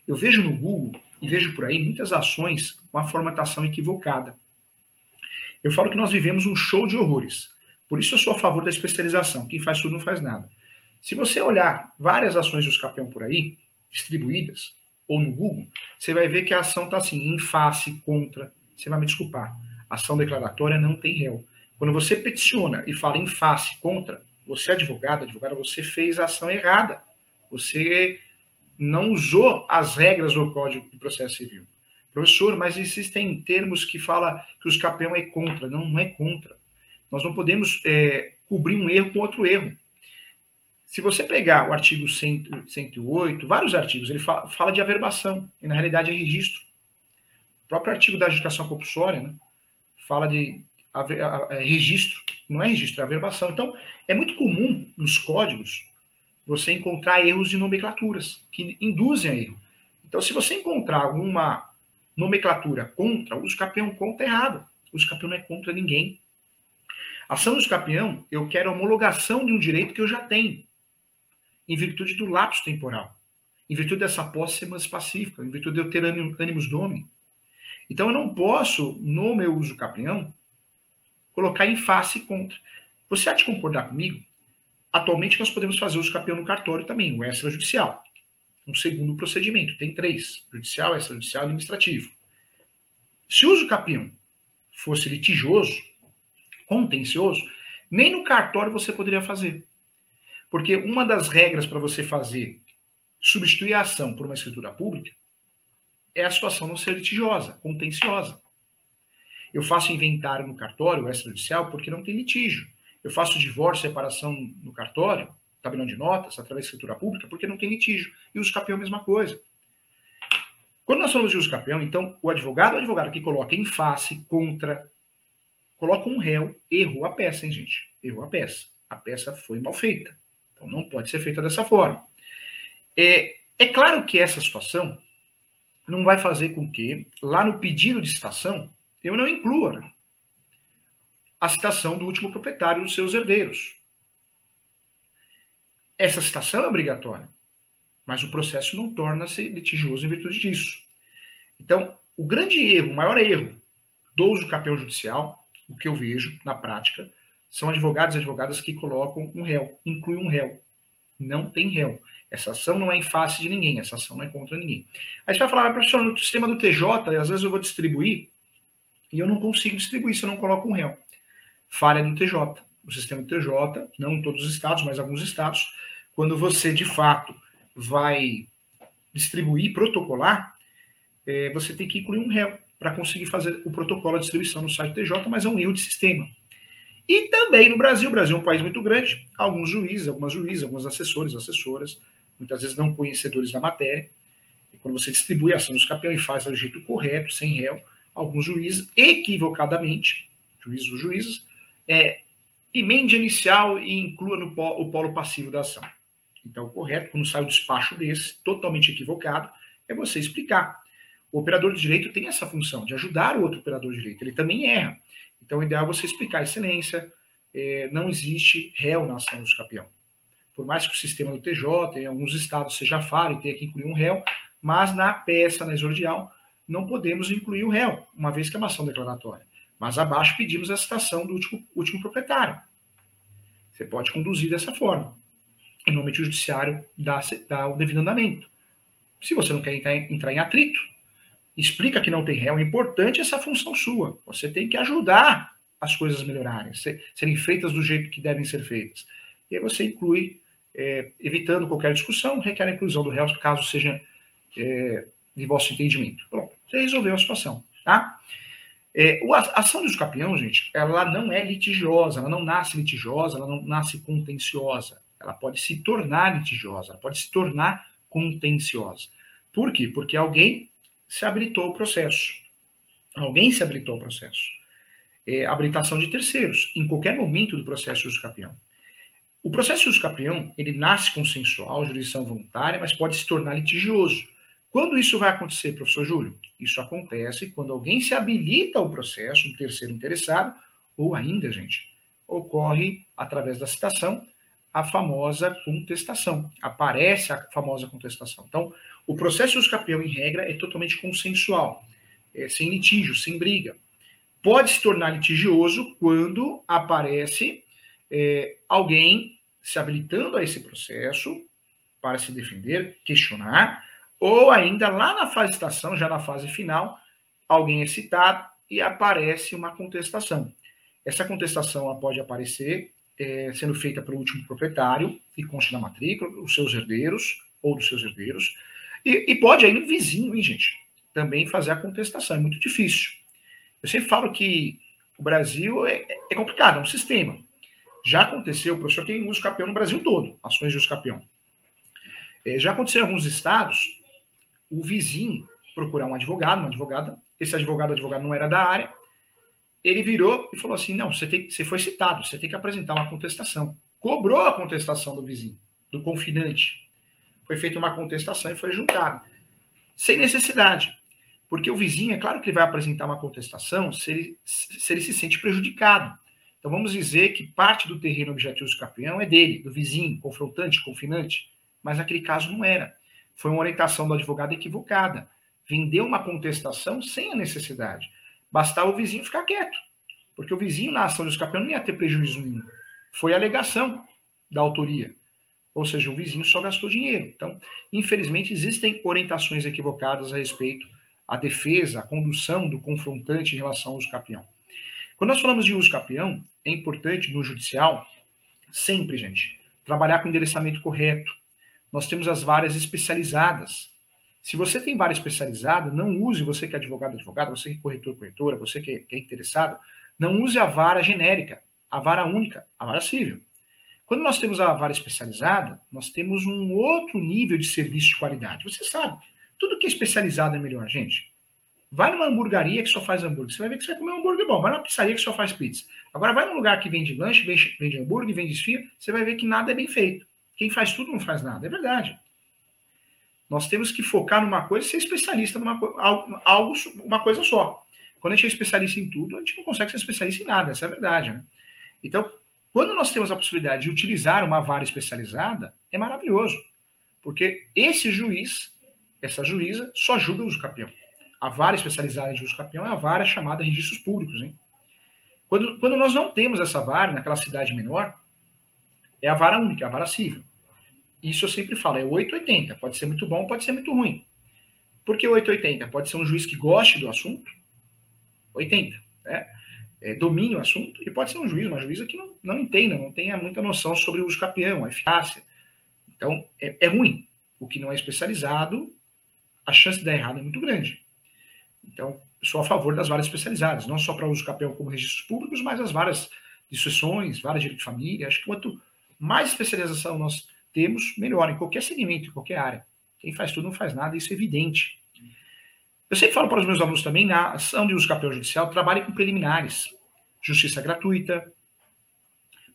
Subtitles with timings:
[0.07, 4.35] Eu vejo no Google e vejo por aí muitas ações com a formatação equivocada.
[5.63, 7.49] Eu falo que nós vivemos um show de horrores.
[7.89, 9.47] Por isso eu sou a favor da especialização.
[9.47, 10.49] Quem faz tudo não faz nada.
[11.01, 13.57] Se você olhar várias ações de escapeão por aí,
[13.91, 14.75] distribuídas,
[15.07, 15.67] ou no Google,
[15.99, 18.51] você vai ver que a ação está assim, em face, contra.
[18.75, 19.55] Você vai me desculpar.
[19.89, 21.45] Ação declaratória não tem réu.
[21.77, 26.25] Quando você peticiona e fala em face, contra, você é advogado, advogada, você fez a
[26.25, 27.01] ação errada.
[27.51, 28.19] Você
[28.77, 31.65] não usou as regras do Código de Processo Civil.
[32.13, 35.67] Professor, mas existem termos que fala que o escapeão é contra.
[35.67, 36.55] Não, não é contra.
[37.11, 39.75] Nós não podemos é, cobrir um erro com outro erro.
[40.85, 45.67] Se você pegar o artigo 100, 108, vários artigos, ele fala, fala, de averbação, e
[45.67, 46.61] na realidade é registro.
[47.65, 49.33] O próprio artigo da adjudicação compulsória né,
[50.07, 50.63] fala de
[50.95, 53.49] a, a, a, registro, não é registro, é averbação.
[53.49, 53.75] Então,
[54.07, 55.85] é muito comum nos códigos
[56.47, 59.59] você encontrar erros de nomenclaturas que induzem a erro.
[60.07, 61.69] Então, se você encontrar alguma
[62.15, 64.65] nomenclatura contra, o escapeão contra é errado.
[64.93, 66.19] O escapeão não é contra ninguém.
[67.27, 70.63] Ação do escapião, eu quero a homologação de um direito que eu já tenho,
[71.67, 73.17] em virtude do lapso temporal,
[73.67, 77.05] em virtude dessa posse pacífica, em virtude de eu ter ânimos domini.
[77.89, 80.31] Então, eu não posso, no meu uso capião,
[81.35, 82.57] colocar em face contra.
[83.09, 84.23] Você há de concordar comigo?
[84.91, 88.01] Atualmente, nós podemos fazer uso capião no cartório também, o extrajudicial.
[88.65, 92.09] Um segundo procedimento, tem três: judicial, extrajudicial e administrativo.
[93.29, 94.09] Se o uso capião
[94.73, 95.83] fosse litigioso,
[96.65, 97.41] contencioso,
[97.91, 99.63] nem no cartório você poderia fazer.
[100.49, 102.61] Porque uma das regras para você fazer
[103.19, 105.11] substituir a ação por uma escritura pública
[106.13, 108.39] é a situação não ser litigiosa, contenciosa.
[109.55, 112.67] Eu faço inventário no cartório extrajudicial porque não tem litígio.
[113.01, 115.29] Eu faço divórcio, separação no cartório,
[115.61, 118.11] tabelão de notas, através de escritura pública, porque não tem litígio.
[118.33, 119.39] E uso capião, mesma coisa.
[120.83, 124.25] Quando nós falamos de uso capião, então, o advogado, o advogado que coloca em face,
[124.27, 124.91] contra,
[125.77, 127.89] coloca um réu, errou a peça, hein, gente?
[128.03, 128.65] Errou a peça.
[128.89, 130.17] A peça foi mal feita.
[130.53, 132.03] Então, não pode ser feita dessa forma.
[132.97, 135.01] É, é claro que essa situação
[135.87, 138.69] não vai fazer com que, lá no pedido de citação,
[139.05, 139.83] eu não inclua
[141.39, 143.75] a citação do último proprietário dos seus herdeiros.
[145.95, 147.29] Essa citação é obrigatória,
[148.03, 150.79] mas o processo não torna-se litigioso em virtude disso.
[151.59, 153.55] Então, o grande erro, o maior erro
[154.15, 157.07] do uso capião judicial, o que eu vejo na prática,
[157.47, 160.59] são advogados e advogadas que colocam um réu, incluem um réu.
[161.19, 162.01] Não tem réu.
[162.31, 164.87] Essa ação não é em face de ninguém, essa ação não é contra ninguém.
[165.27, 168.33] Aí você vai falar, professor, no sistema do TJ, às vezes eu vou distribuir
[169.15, 170.97] e eu não consigo distribuir se eu não coloco um réu.
[171.69, 172.35] Falha do TJ.
[172.85, 175.65] O sistema do TJ, não todos os estados, mas alguns estados,
[176.13, 177.33] quando você de fato
[177.73, 178.47] vai
[179.13, 180.53] distribuir, protocolar,
[181.25, 184.69] é, você tem que incluir um réu para conseguir fazer o protocolo de distribuição no
[184.69, 186.27] site TJ, mas é um erro de sistema.
[187.07, 190.63] E também no Brasil, o Brasil é um país muito grande, alguns juízes, algumas juízes,
[190.63, 192.01] alguns assessores, assessoras,
[192.37, 194.09] muitas vezes não conhecedores da matéria,
[194.73, 197.81] e quando você distribui a ação dos campeões e faz do jeito correto, sem réu,
[198.15, 200.29] alguns juízes, equivocadamente,
[200.63, 201.45] juízes juízes,
[201.87, 202.21] é,
[202.73, 205.83] emende inicial e inclua no polo, o polo passivo da ação.
[206.45, 209.49] Então, correto, quando sai o despacho desse, totalmente equivocado,
[209.87, 210.79] é você explicar.
[211.31, 214.31] O operador de direito tem essa função de ajudar o outro operador de direito, ele
[214.31, 214.97] também erra.
[215.41, 217.11] Então, o ideal é você explicar, excelência,
[217.53, 219.85] é, não existe réu na ação do campeão.
[220.53, 223.65] Por mais que o sistema do TJ, em alguns estados, seja falho e tenha que
[223.65, 224.23] incluir um réu,
[224.61, 226.31] mas na peça, na exordial,
[226.67, 229.45] não podemos incluir o réu, uma vez que é uma ação declaratória.
[229.79, 232.59] Mas abaixo pedimos a citação do último, último proprietário.
[233.71, 235.15] Você pode conduzir dessa forma.
[235.85, 238.49] Em nome do judiciário, dá, dá o devido andamento.
[239.21, 240.79] Se você não quer entrar, entrar em atrito,
[241.55, 242.57] explica que não tem réu.
[242.57, 244.17] É importante essa função sua.
[244.25, 249.05] Você tem que ajudar as coisas melhorarem, serem feitas do jeito que devem ser feitas.
[249.51, 250.41] E aí você inclui,
[250.73, 254.01] é, evitando qualquer discussão, requer a inclusão do réu, caso seja
[254.57, 256.25] é, de vosso entendimento.
[256.29, 258.19] Pronto, você resolveu a situação, tá?
[258.97, 263.45] É, a ação dos campeão, gente, ela não é litigiosa, ela não nasce litigiosa, ela
[263.45, 265.01] não nasce contenciosa.
[265.19, 269.07] Ela pode se tornar litigiosa, ela pode se tornar contenciosa.
[269.51, 269.89] Por quê?
[269.89, 270.69] Porque alguém
[271.09, 272.33] se habilitou o processo.
[273.15, 274.43] Alguém se habilitou o processo.
[275.27, 278.55] É, habilitação de terceiros, em qualquer momento do processo de campeão.
[279.43, 284.27] O processo de campeão, ele nasce consensual, jurisdição voluntária, mas pode se tornar litigioso.
[284.75, 286.37] Quando isso vai acontecer, professor Júlio?
[286.59, 290.53] Isso acontece quando alguém se habilita ao processo, um terceiro interessado,
[290.97, 291.89] ou ainda, gente,
[292.27, 294.27] ocorre através da citação
[294.73, 296.51] a famosa contestação.
[296.61, 298.43] Aparece a famosa contestação.
[298.49, 298.73] Então,
[299.07, 301.81] o processo de campeão, em regra, é totalmente consensual,
[302.33, 303.77] é, sem litígio, sem briga.
[304.43, 307.63] Pode se tornar litigioso quando aparece
[308.11, 311.41] é, alguém se habilitando a esse processo
[312.01, 313.94] para se defender, questionar,
[314.25, 316.97] ou ainda lá na fase de estação, já na fase final,
[317.47, 320.51] alguém é citado e aparece uma contestação.
[321.05, 326.55] Essa contestação pode aparecer é, sendo feita pelo último proprietário, e consta na matrícula, os
[326.55, 328.55] seus herdeiros, ou dos seus herdeiros,
[329.05, 330.75] e, e pode ainda o vizinho, hein, gente,
[331.13, 332.37] também fazer a contestação.
[332.37, 333.11] É muito difícil.
[333.83, 334.79] Eu sempre falo que
[335.19, 337.37] o Brasil é, é complicado, é um sistema.
[338.03, 341.21] Já aconteceu, o professor tem uso capião no Brasil todo, ações de uso capião.
[342.43, 343.94] É, já aconteceu em alguns estados,
[344.69, 348.93] o vizinho procurar um advogado, uma advogada, esse advogado, advogado não era da área,
[349.83, 352.93] ele virou e falou assim: não, você, tem, você foi citado, você tem que apresentar
[352.93, 353.77] uma contestação.
[353.99, 355.57] Cobrou a contestação do vizinho,
[355.91, 356.85] do confinante
[357.45, 359.21] foi feita uma contestação e foi julgado.
[359.95, 360.91] Sem necessidade.
[361.47, 365.01] Porque o vizinho, é claro que ele vai apresentar uma contestação se ele se, ele
[365.01, 366.17] se sente prejudicado.
[366.59, 370.83] Então vamos dizer que parte do terreno objetivo do campeão é dele, do vizinho, confrontante,
[370.83, 371.51] confinante.
[371.83, 372.95] Mas naquele caso não era.
[373.35, 375.29] Foi uma orientação do advogado equivocada.
[375.67, 378.09] Vendeu uma contestação sem a necessidade.
[378.51, 379.77] Bastava o vizinho ficar quieto.
[380.35, 382.63] Porque o vizinho, na ação do campeão, não ia ter prejuízo nenhum.
[383.11, 384.05] Foi a alegação
[384.51, 385.15] da autoria.
[385.73, 387.25] Ou seja, o vizinho só gastou dinheiro.
[387.25, 387.59] Então,
[387.91, 390.87] infelizmente, existem orientações equivocadas a respeito
[391.27, 394.09] à defesa, à condução do confrontante em relação ao uso.
[395.17, 395.91] Quando nós falamos de uso
[396.63, 398.05] é importante no judicial,
[398.71, 401.31] sempre, gente, trabalhar com endereçamento correto.
[401.95, 403.89] Nós temos as várias especializadas.
[404.41, 407.81] Se você tem vara especializada, não use, você que é advogado, advogado, você que é
[407.81, 409.79] corretor, corretora, você que é, que é interessado,
[410.19, 411.61] não use a vara genérica.
[411.89, 413.39] a vara única, a vara civil.
[414.05, 418.65] Quando nós temos a vara especializada, nós temos um outro nível de serviço de qualidade.
[418.65, 419.17] Você sabe,
[419.57, 421.31] tudo que é especializado é melhor, gente.
[421.89, 424.19] Vai numa hamburgueria que só faz hambúrguer, você vai ver que você vai comer um
[424.19, 424.61] hambúrguer bom.
[424.61, 425.85] Vai numa pizzaria que só faz pizza.
[426.13, 429.35] Agora vai num lugar que vende lanche, vende, vende hambúrguer, vende esfirra, você vai ver
[429.35, 430.27] que nada é bem feito.
[430.55, 431.65] Quem faz tudo não faz nada.
[431.65, 432.17] É verdade.
[433.49, 435.79] Nós temos que focar numa coisa e ser especialista numa
[436.43, 437.85] algo, uma coisa só.
[438.19, 440.71] Quando a gente é especialista em tudo, a gente não consegue ser especialista em nada,
[440.71, 441.29] essa é a verdade.
[441.29, 441.43] Né?
[442.03, 442.29] Então,
[442.73, 446.57] quando nós temos a possibilidade de utilizar uma vara especializada, é maravilhoso.
[447.21, 448.73] Porque esse juiz,
[449.21, 450.89] essa juíza, só julga o uso campeão.
[451.39, 454.41] A vara especializada de uso campeão é a vara chamada registros públicos.
[454.41, 454.57] Hein?
[455.47, 458.13] Quando, quando nós não temos essa vara naquela cidade menor,
[459.21, 460.43] é a vara única, é a vara civil.
[461.21, 462.75] Isso eu sempre falo, é 880.
[462.75, 464.25] Pode ser muito bom, pode ser muito ruim.
[465.05, 465.87] Por que 880?
[465.87, 467.51] Pode ser um juiz que goste do assunto,
[468.53, 469.47] 80, né?
[470.01, 472.95] É, domine o assunto, e pode ser um juiz, uma juíza que não, não entenda,
[472.95, 475.41] não tenha muita noção sobre o uso capião, a eficácia.
[476.15, 477.27] Então, é, é ruim.
[477.59, 478.93] O que não é especializado,
[479.65, 481.03] a chance de dar errado é muito grande.
[481.83, 485.61] Então, sou a favor das varas especializadas, não só para uso capião como registros públicos,
[485.61, 486.29] mas as varas
[486.69, 488.27] de sucessões, varas de direito de família.
[488.27, 488.79] Acho que quanto
[489.19, 492.85] mais especialização nós temos, melhor, em qualquer segmento, em qualquer área.
[493.19, 494.99] Quem faz tudo não faz nada, isso é evidente.
[496.09, 499.01] Eu sempre falo para os meus alunos também, na ação de uso capião judicial, trabalhe
[499.01, 499.89] com preliminares.
[500.41, 501.51] Justiça gratuita,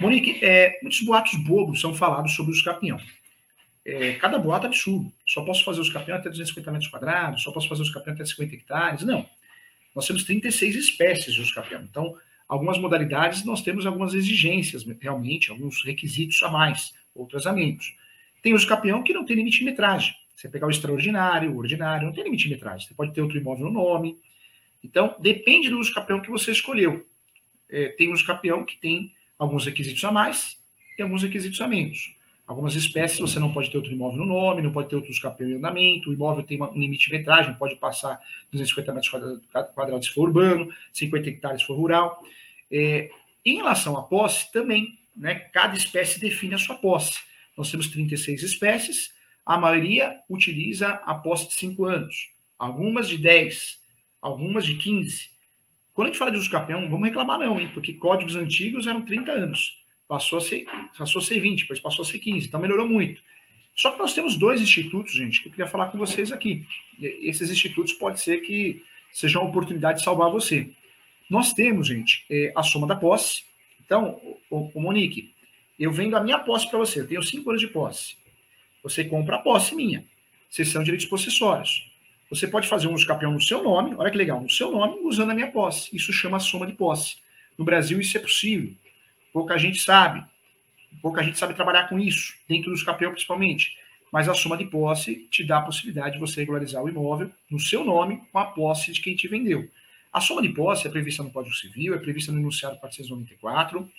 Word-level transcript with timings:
Monique, 0.00 0.38
é, 0.44 0.78
muitos 0.80 1.00
boatos 1.00 1.34
bobos 1.34 1.80
são 1.80 1.92
falados 1.92 2.34
sobre 2.34 2.52
o 2.52 2.54
uso. 2.54 3.00
É, 3.84 4.14
cada 4.14 4.38
boato 4.38 4.66
é 4.66 4.68
absurdo. 4.68 5.12
Só 5.26 5.42
posso 5.42 5.64
fazer 5.64 5.80
os 5.80 5.90
campeões 5.90 6.20
até 6.20 6.30
250 6.30 6.70
metros 6.70 6.90
quadrados, 6.90 7.42
só 7.42 7.52
posso 7.52 7.68
fazer 7.68 7.82
os 7.82 7.90
campeões 7.90 8.20
até 8.20 8.24
50 8.24 8.54
hectares. 8.54 9.02
Não. 9.02 9.28
Nós 9.94 10.06
temos 10.06 10.24
36 10.24 10.74
espécies 10.76 11.34
de 11.34 11.40
uso. 11.40 11.52
Então, 11.82 12.16
algumas 12.48 12.78
modalidades 12.78 13.44
nós 13.44 13.62
temos 13.62 13.86
algumas 13.86 14.14
exigências, 14.14 14.84
realmente, 15.00 15.50
alguns 15.50 15.84
requisitos 15.84 16.42
a 16.42 16.50
mais, 16.50 16.92
outras 17.14 17.46
a 17.46 17.52
menos. 17.52 17.94
Tem 18.42 18.54
os 18.54 18.64
campeão 18.64 19.02
que 19.02 19.12
não 19.12 19.24
tem 19.24 19.36
limite 19.36 19.58
de 19.58 19.64
metragem. 19.64 20.14
Você 20.34 20.48
pegar 20.48 20.66
o 20.66 20.70
extraordinário, 20.70 21.52
o 21.52 21.56
ordinário, 21.56 22.06
não 22.06 22.12
tem 22.12 22.24
limite 22.24 22.44
de 22.44 22.50
metragem. 22.50 22.86
Você 22.86 22.94
pode 22.94 23.12
ter 23.14 23.22
outro 23.22 23.38
imóvel 23.38 23.66
no 23.66 23.72
nome. 23.72 24.18
Então, 24.82 25.16
depende 25.18 25.70
do 25.70 25.80
campeão 25.92 26.20
que 26.20 26.30
você 26.30 26.50
escolheu. 26.50 27.06
É, 27.70 27.88
tem 27.90 28.12
uso 28.12 28.26
campeão 28.26 28.64
que 28.64 28.76
tem 28.76 29.12
alguns 29.38 29.64
requisitos 29.64 30.04
a 30.04 30.12
mais 30.12 30.60
e 30.98 31.02
alguns 31.02 31.22
requisitos 31.22 31.60
a 31.60 31.66
menos. 31.66 32.14
Algumas 32.46 32.74
espécies 32.74 33.18
você 33.18 33.38
não 33.38 33.52
pode 33.52 33.70
ter 33.70 33.78
outro 33.78 33.92
imóvel 33.92 34.18
no 34.18 34.26
nome, 34.26 34.60
não 34.60 34.70
pode 34.70 34.90
ter 34.90 34.96
outros 34.96 35.18
campeão 35.18 35.48
em 35.48 35.54
andamento, 35.54 36.10
o 36.10 36.12
imóvel 36.12 36.42
tem 36.42 36.60
um 36.62 36.78
limite 36.78 37.06
de 37.06 37.16
metragem, 37.16 37.54
pode 37.54 37.76
passar 37.76 38.20
250 38.52 38.92
metros 38.92 39.40
quadrados 39.74 40.06
se 40.06 40.12
for 40.12 40.28
urbano, 40.28 40.70
50 40.92 41.28
hectares 41.30 41.60
se 41.62 41.66
for 41.66 41.74
rural. 41.74 42.22
É, 42.70 43.08
em 43.44 43.56
relação 43.56 43.96
à 43.96 44.02
posse, 44.02 44.52
também, 44.52 44.98
né, 45.16 45.34
cada 45.34 45.74
espécie 45.74 46.20
define 46.20 46.54
a 46.54 46.58
sua 46.58 46.76
posse. 46.76 47.18
Nós 47.56 47.70
temos 47.70 47.88
36 47.88 48.42
espécies, 48.42 49.14
a 49.46 49.56
maioria 49.56 50.20
utiliza 50.28 50.88
a 50.88 51.14
posse 51.14 51.48
de 51.48 51.54
5 51.54 51.84
anos, 51.86 52.30
algumas 52.58 53.08
de 53.08 53.16
10, 53.16 53.80
algumas 54.20 54.66
de 54.66 54.74
15. 54.76 55.30
Quando 55.94 56.08
a 56.08 56.10
gente 56.10 56.18
fala 56.18 56.32
de 56.32 56.38
uso 56.38 56.50
campeão, 56.50 56.90
vamos 56.90 57.06
reclamar 57.06 57.38
não, 57.38 57.60
hein? 57.60 57.70
porque 57.72 57.94
códigos 57.94 58.36
antigos 58.36 58.86
eram 58.86 59.02
30 59.02 59.32
anos, 59.32 59.83
passou 60.08 60.38
a 60.38 60.40
ser, 60.40 60.66
passou 60.96 61.20
a 61.20 61.24
ser 61.24 61.40
20, 61.40 61.62
depois 61.62 61.80
passou 61.80 62.02
a 62.02 62.06
ser 62.06 62.18
15, 62.18 62.46
então 62.46 62.60
melhorou 62.60 62.88
muito. 62.88 63.22
Só 63.74 63.90
que 63.90 63.98
nós 63.98 64.14
temos 64.14 64.36
dois 64.36 64.60
institutos, 64.60 65.12
gente, 65.12 65.42
que 65.42 65.48
eu 65.48 65.52
queria 65.52 65.66
falar 65.66 65.88
com 65.88 65.98
vocês 65.98 66.30
aqui. 66.30 66.64
Esses 67.00 67.50
institutos 67.50 67.92
pode 67.92 68.20
ser 68.20 68.40
que 68.42 68.82
sejam 69.12 69.42
uma 69.42 69.50
oportunidade 69.50 69.98
de 69.98 70.04
salvar 70.04 70.30
você. 70.30 70.70
Nós 71.28 71.52
temos, 71.52 71.88
gente, 71.88 72.24
é, 72.30 72.52
a 72.54 72.62
soma 72.62 72.86
da 72.86 72.94
posse. 72.94 73.42
Então, 73.84 74.20
o, 74.50 74.80
Monique, 74.80 75.32
eu 75.78 75.90
vendo 75.90 76.16
a 76.16 76.20
minha 76.20 76.38
posse 76.38 76.68
para 76.68 76.78
você, 76.78 77.00
eu 77.00 77.08
tenho 77.08 77.22
cinco 77.22 77.50
anos 77.50 77.60
de 77.60 77.68
posse. 77.68 78.16
Você 78.82 79.02
compra 79.04 79.36
a 79.36 79.38
posse 79.40 79.74
minha, 79.74 80.04
sessão 80.48 80.82
de 80.82 80.86
direitos 80.86 81.06
possessórios. 81.06 81.90
Você 82.30 82.46
pode 82.46 82.68
fazer 82.68 82.86
um 82.86 82.94
uso 82.94 83.06
campeão 83.06 83.32
no 83.32 83.40
seu 83.40 83.62
nome, 83.62 83.94
olha 83.96 84.10
que 84.10 84.16
legal, 84.16 84.40
no 84.40 84.50
seu 84.50 84.70
nome, 84.70 84.98
usando 85.02 85.30
a 85.30 85.34
minha 85.34 85.50
posse. 85.50 85.94
Isso 85.94 86.12
chama 86.12 86.38
soma 86.38 86.66
de 86.66 86.74
posse. 86.74 87.16
No 87.58 87.64
Brasil, 87.64 88.00
isso 88.00 88.16
é 88.16 88.20
possível. 88.20 88.74
Pouca 89.34 89.58
gente 89.58 89.80
sabe. 89.80 90.24
Pouca 91.02 91.20
gente 91.20 91.36
sabe 91.36 91.54
trabalhar 91.54 91.88
com 91.88 91.98
isso, 91.98 92.34
dentro 92.48 92.70
dos 92.70 92.84
campeão 92.84 93.10
principalmente. 93.10 93.76
Mas 94.12 94.28
a 94.28 94.32
soma 94.32 94.56
de 94.56 94.64
posse 94.64 95.26
te 95.28 95.42
dá 95.42 95.58
a 95.58 95.62
possibilidade 95.62 96.14
de 96.14 96.20
você 96.20 96.42
regularizar 96.42 96.80
o 96.84 96.88
imóvel 96.88 97.32
no 97.50 97.58
seu 97.58 97.84
nome 97.84 98.22
com 98.30 98.38
a 98.38 98.44
posse 98.44 98.92
de 98.92 99.00
quem 99.00 99.16
te 99.16 99.26
vendeu. 99.26 99.68
A 100.12 100.20
soma 100.20 100.40
de 100.40 100.50
posse 100.50 100.86
é 100.86 100.90
prevista 100.90 101.24
no 101.24 101.32
Código 101.32 101.52
Civil, 101.52 101.96
é 101.96 101.98
prevista 101.98 102.30
no 102.30 102.38
enunciado 102.38 102.78
494. 102.78 103.90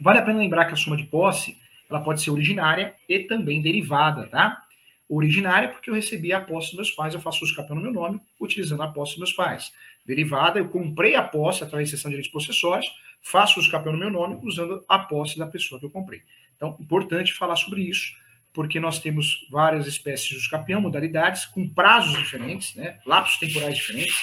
Vale 0.00 0.20
a 0.20 0.22
pena 0.22 0.38
lembrar 0.38 0.66
que 0.66 0.74
a 0.74 0.76
soma 0.76 0.96
de 0.96 1.06
posse 1.06 1.58
ela 1.90 2.00
pode 2.00 2.22
ser 2.22 2.30
originária 2.30 2.94
e 3.08 3.18
também 3.18 3.60
derivada, 3.60 4.28
tá? 4.28 4.62
Originária, 5.08 5.70
porque 5.70 5.90
eu 5.90 5.94
recebi 5.94 6.32
a 6.32 6.40
posse 6.40 6.68
dos 6.68 6.76
meus 6.76 6.90
pais, 6.92 7.14
eu 7.14 7.20
faço 7.20 7.42
uso 7.42 7.56
capão 7.56 7.74
no 7.74 7.82
meu 7.82 7.92
nome, 7.92 8.20
utilizando 8.38 8.82
a 8.84 8.88
posse 8.88 9.14
dos 9.14 9.18
meus 9.18 9.32
pais. 9.32 9.72
Derivada, 10.08 10.58
eu 10.58 10.70
comprei 10.70 11.14
a 11.16 11.22
posse 11.22 11.62
através 11.62 11.90
de 11.90 11.94
sessão 11.94 12.08
de 12.08 12.14
direitos 12.14 12.32
possessórios, 12.32 12.86
faço 13.20 13.60
uso 13.60 13.70
capão 13.70 13.92
no 13.92 13.98
meu 13.98 14.08
nome, 14.10 14.40
usando 14.42 14.82
a 14.88 14.98
posse 15.00 15.38
da 15.38 15.46
pessoa 15.46 15.78
que 15.78 15.84
eu 15.84 15.90
comprei. 15.90 16.22
Então, 16.56 16.74
importante 16.80 17.34
falar 17.34 17.56
sobre 17.56 17.82
isso, 17.82 18.14
porque 18.54 18.80
nós 18.80 19.00
temos 19.00 19.46
várias 19.50 19.86
espécies 19.86 20.26
de 20.26 20.36
uso 20.36 20.48
campeão, 20.48 20.80
modalidades, 20.80 21.44
com 21.44 21.68
prazos 21.68 22.16
diferentes, 22.16 22.74
né? 22.74 22.98
lapsos 23.04 23.38
temporais 23.38 23.76
diferentes, 23.76 24.16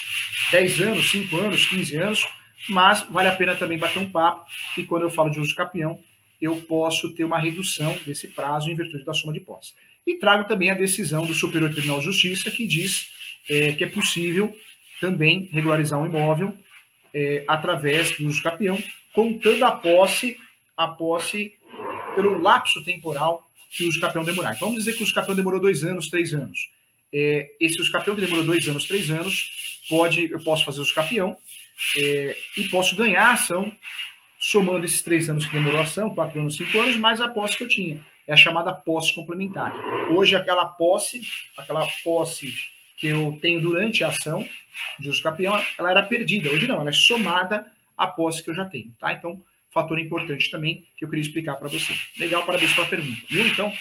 10 0.51 0.81
anos, 0.81 1.11
5 1.11 1.37
anos, 1.37 1.67
15 1.67 1.95
anos, 1.97 2.27
mas 2.67 3.03
vale 3.03 3.29
a 3.29 3.35
pena 3.35 3.55
também 3.55 3.77
bater 3.77 3.99
um 3.99 4.09
papo, 4.09 4.43
e 4.75 4.81
quando 4.81 5.03
eu 5.03 5.11
falo 5.11 5.29
de 5.29 5.39
uso 5.39 5.53
campeão, 5.53 5.99
eu 6.41 6.59
posso 6.61 7.13
ter 7.13 7.23
uma 7.23 7.37
redução 7.37 7.95
desse 8.03 8.29
prazo 8.29 8.71
em 8.71 8.75
virtude 8.75 9.05
da 9.05 9.13
soma 9.13 9.31
de 9.31 9.39
posse. 9.39 9.73
E 10.05 10.15
trago 10.15 10.47
também 10.47 10.71
a 10.71 10.73
decisão 10.73 11.27
do 11.27 11.33
Superior 11.35 11.71
Tribunal 11.71 11.99
de 11.99 12.05
Justiça, 12.05 12.49
que 12.49 12.65
diz 12.65 13.11
é, 13.47 13.73
que 13.73 13.83
é 13.83 13.87
possível 13.87 14.51
também 14.99 15.49
regularizar 15.51 15.99
um 15.99 16.05
imóvel 16.05 16.53
é, 17.13 17.43
através 17.47 18.17
do 18.17 18.27
uso 18.27 18.41
capião, 18.41 18.77
contando 19.13 19.63
a 19.63 19.71
posse, 19.71 20.37
a 20.75 20.87
posse 20.87 21.53
pelo 22.15 22.37
lapso 22.39 22.83
temporal 22.83 23.45
que 23.71 23.85
o 23.85 23.89
uso 23.89 23.99
capião 23.99 24.23
demorar. 24.23 24.53
Então, 24.55 24.67
vamos 24.67 24.83
dizer 24.83 24.95
que 24.95 25.01
o 25.01 25.05
uso 25.05 25.13
capião 25.13 25.35
demorou 25.35 25.59
dois 25.59 25.83
anos, 25.83 26.09
três 26.09 26.33
anos. 26.33 26.69
É, 27.13 27.51
esse 27.59 27.79
uso 27.79 27.91
capião 27.91 28.15
que 28.15 28.21
demorou 28.21 28.45
dois 28.45 28.67
anos, 28.67 28.85
três 28.85 29.09
anos, 29.09 29.79
pode, 29.89 30.31
eu 30.31 30.39
posso 30.43 30.65
fazer 30.65 30.79
o 30.79 30.83
uso 30.83 30.93
é, 31.97 32.37
e 32.57 32.63
posso 32.69 32.95
ganhar 32.95 33.27
a 33.27 33.33
ação 33.33 33.71
somando 34.39 34.85
esses 34.85 35.01
três 35.01 35.29
anos 35.29 35.45
que 35.45 35.53
demorou 35.53 35.79
a 35.79 35.83
ação, 35.83 36.13
quatro 36.13 36.39
anos, 36.39 36.55
cinco 36.55 36.79
anos, 36.79 36.95
mais 36.97 37.19
a 37.19 37.27
posse 37.27 37.57
que 37.57 37.63
eu 37.63 37.67
tinha. 37.67 38.05
É 38.27 38.33
a 38.33 38.37
chamada 38.37 38.73
posse 38.73 39.13
complementar. 39.13 39.73
Hoje, 40.11 40.35
aquela 40.35 40.65
posse, 40.65 41.21
aquela 41.57 41.87
posse 42.03 42.53
que 42.97 43.07
eu 43.07 43.37
tenho 43.41 43.61
durante 43.61 44.03
a 44.03 44.07
ação 44.07 44.47
de 44.99 45.09
uso 45.09 45.21
campeão, 45.21 45.61
ela 45.77 45.91
era 45.91 46.03
perdida. 46.03 46.49
Hoje 46.49 46.67
não, 46.67 46.81
ela 46.81 46.89
é 46.89 46.93
somada 46.93 47.65
à 47.97 48.07
posse 48.07 48.43
que 48.43 48.49
eu 48.49 48.55
já 48.55 48.65
tenho, 48.65 48.91
tá? 48.99 49.13
Então, 49.13 49.41
fator 49.71 49.99
importante 49.99 50.49
também 50.49 50.85
que 50.97 51.03
eu 51.03 51.09
queria 51.09 51.23
explicar 51.23 51.55
para 51.55 51.67
você. 51.67 51.93
Legal, 52.17 52.45
parabéns 52.45 52.73
pela 52.73 52.87
pergunta. 52.87 53.21
Então, 53.31 53.73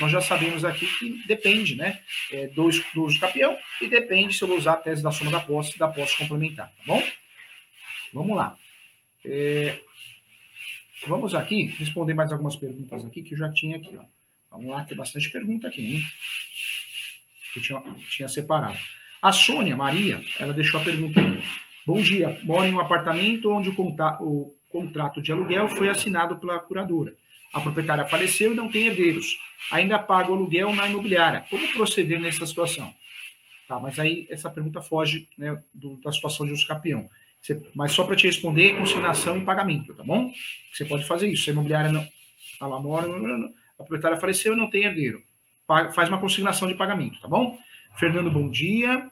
nós 0.00 0.10
já 0.10 0.20
sabemos 0.20 0.64
aqui 0.64 0.86
que 0.98 1.26
depende, 1.26 1.76
né, 1.76 2.00
é, 2.32 2.46
do, 2.48 2.70
do 2.94 3.04
uso 3.04 3.20
campeão 3.20 3.56
e 3.80 3.88
depende 3.88 4.34
se 4.34 4.42
eu 4.42 4.48
vou 4.48 4.56
usar 4.56 4.74
a 4.74 4.76
tese 4.76 5.02
da 5.02 5.12
soma 5.12 5.30
da 5.30 5.40
posse 5.40 5.76
e 5.76 5.78
da 5.78 5.88
posse 5.88 6.16
complementar, 6.16 6.68
tá 6.68 6.82
bom? 6.86 7.02
Vamos 8.12 8.36
lá. 8.36 8.56
É, 9.24 9.78
Vamos 11.06 11.34
aqui 11.34 11.64
responder 11.78 12.14
mais 12.14 12.32
algumas 12.32 12.56
perguntas 12.56 13.04
aqui 13.04 13.22
que 13.22 13.34
eu 13.34 13.38
já 13.38 13.52
tinha 13.52 13.76
aqui. 13.76 13.96
Ó. 13.96 14.04
Vamos 14.50 14.70
lá, 14.70 14.84
tem 14.84 14.96
bastante 14.96 15.30
pergunta 15.30 15.68
aqui, 15.68 15.96
hein? 15.96 16.02
Que 17.54 17.60
tinha, 17.60 17.80
tinha 18.10 18.28
separado. 18.28 18.76
A 19.22 19.32
Sônia 19.32 19.74
Maria, 19.76 20.20
ela 20.38 20.52
deixou 20.52 20.78
a 20.78 20.84
pergunta. 20.84 21.18
Bom 21.86 22.00
dia, 22.00 22.38
moro 22.42 22.66
em 22.66 22.74
um 22.74 22.80
apartamento 22.80 23.50
onde 23.50 23.70
o, 23.70 23.74
conta, 23.74 24.18
o 24.20 24.54
contrato 24.68 25.22
de 25.22 25.32
aluguel 25.32 25.68
foi 25.68 25.88
assinado 25.88 26.36
pela 26.36 26.58
curadora. 26.58 27.14
A 27.52 27.60
proprietária 27.60 28.04
faleceu 28.04 28.52
e 28.52 28.56
não 28.56 28.68
tem 28.68 28.88
herdeiros. 28.88 29.38
Ainda 29.70 29.98
paga 29.98 30.30
o 30.30 30.34
aluguel 30.34 30.74
na 30.74 30.88
imobiliária. 30.88 31.44
Como 31.48 31.72
proceder 31.72 32.20
nessa 32.20 32.44
situação? 32.44 32.92
Tá, 33.68 33.78
mas 33.78 33.98
aí 33.98 34.26
essa 34.28 34.50
pergunta 34.50 34.82
foge 34.82 35.28
né, 35.38 35.62
do, 35.72 35.96
da 36.02 36.12
situação 36.12 36.44
de 36.44 36.66
capião. 36.66 37.08
Você, 37.40 37.62
mas 37.74 37.92
só 37.92 38.04
para 38.04 38.16
te 38.16 38.26
responder, 38.26 38.76
consignação 38.76 39.38
e 39.38 39.44
pagamento, 39.44 39.94
tá 39.94 40.02
bom? 40.02 40.32
Você 40.72 40.84
pode 40.84 41.04
fazer 41.04 41.28
isso. 41.28 41.44
Se 41.44 41.50
a 41.50 41.52
imobiliária 41.52 41.92
não. 41.92 42.06
A 42.60 42.66
Lamora, 42.66 43.06
a 43.06 43.76
proprietária 43.76 44.18
faleceu 44.18 44.54
e 44.54 44.56
não 44.56 44.68
tem 44.68 44.84
herdeiro. 44.84 45.22
Faz 45.66 46.08
uma 46.08 46.20
consignação 46.20 46.68
de 46.68 46.74
pagamento, 46.74 47.20
tá 47.20 47.28
bom? 47.28 47.58
Fernando, 47.96 48.30
bom 48.30 48.48
dia. 48.48 49.10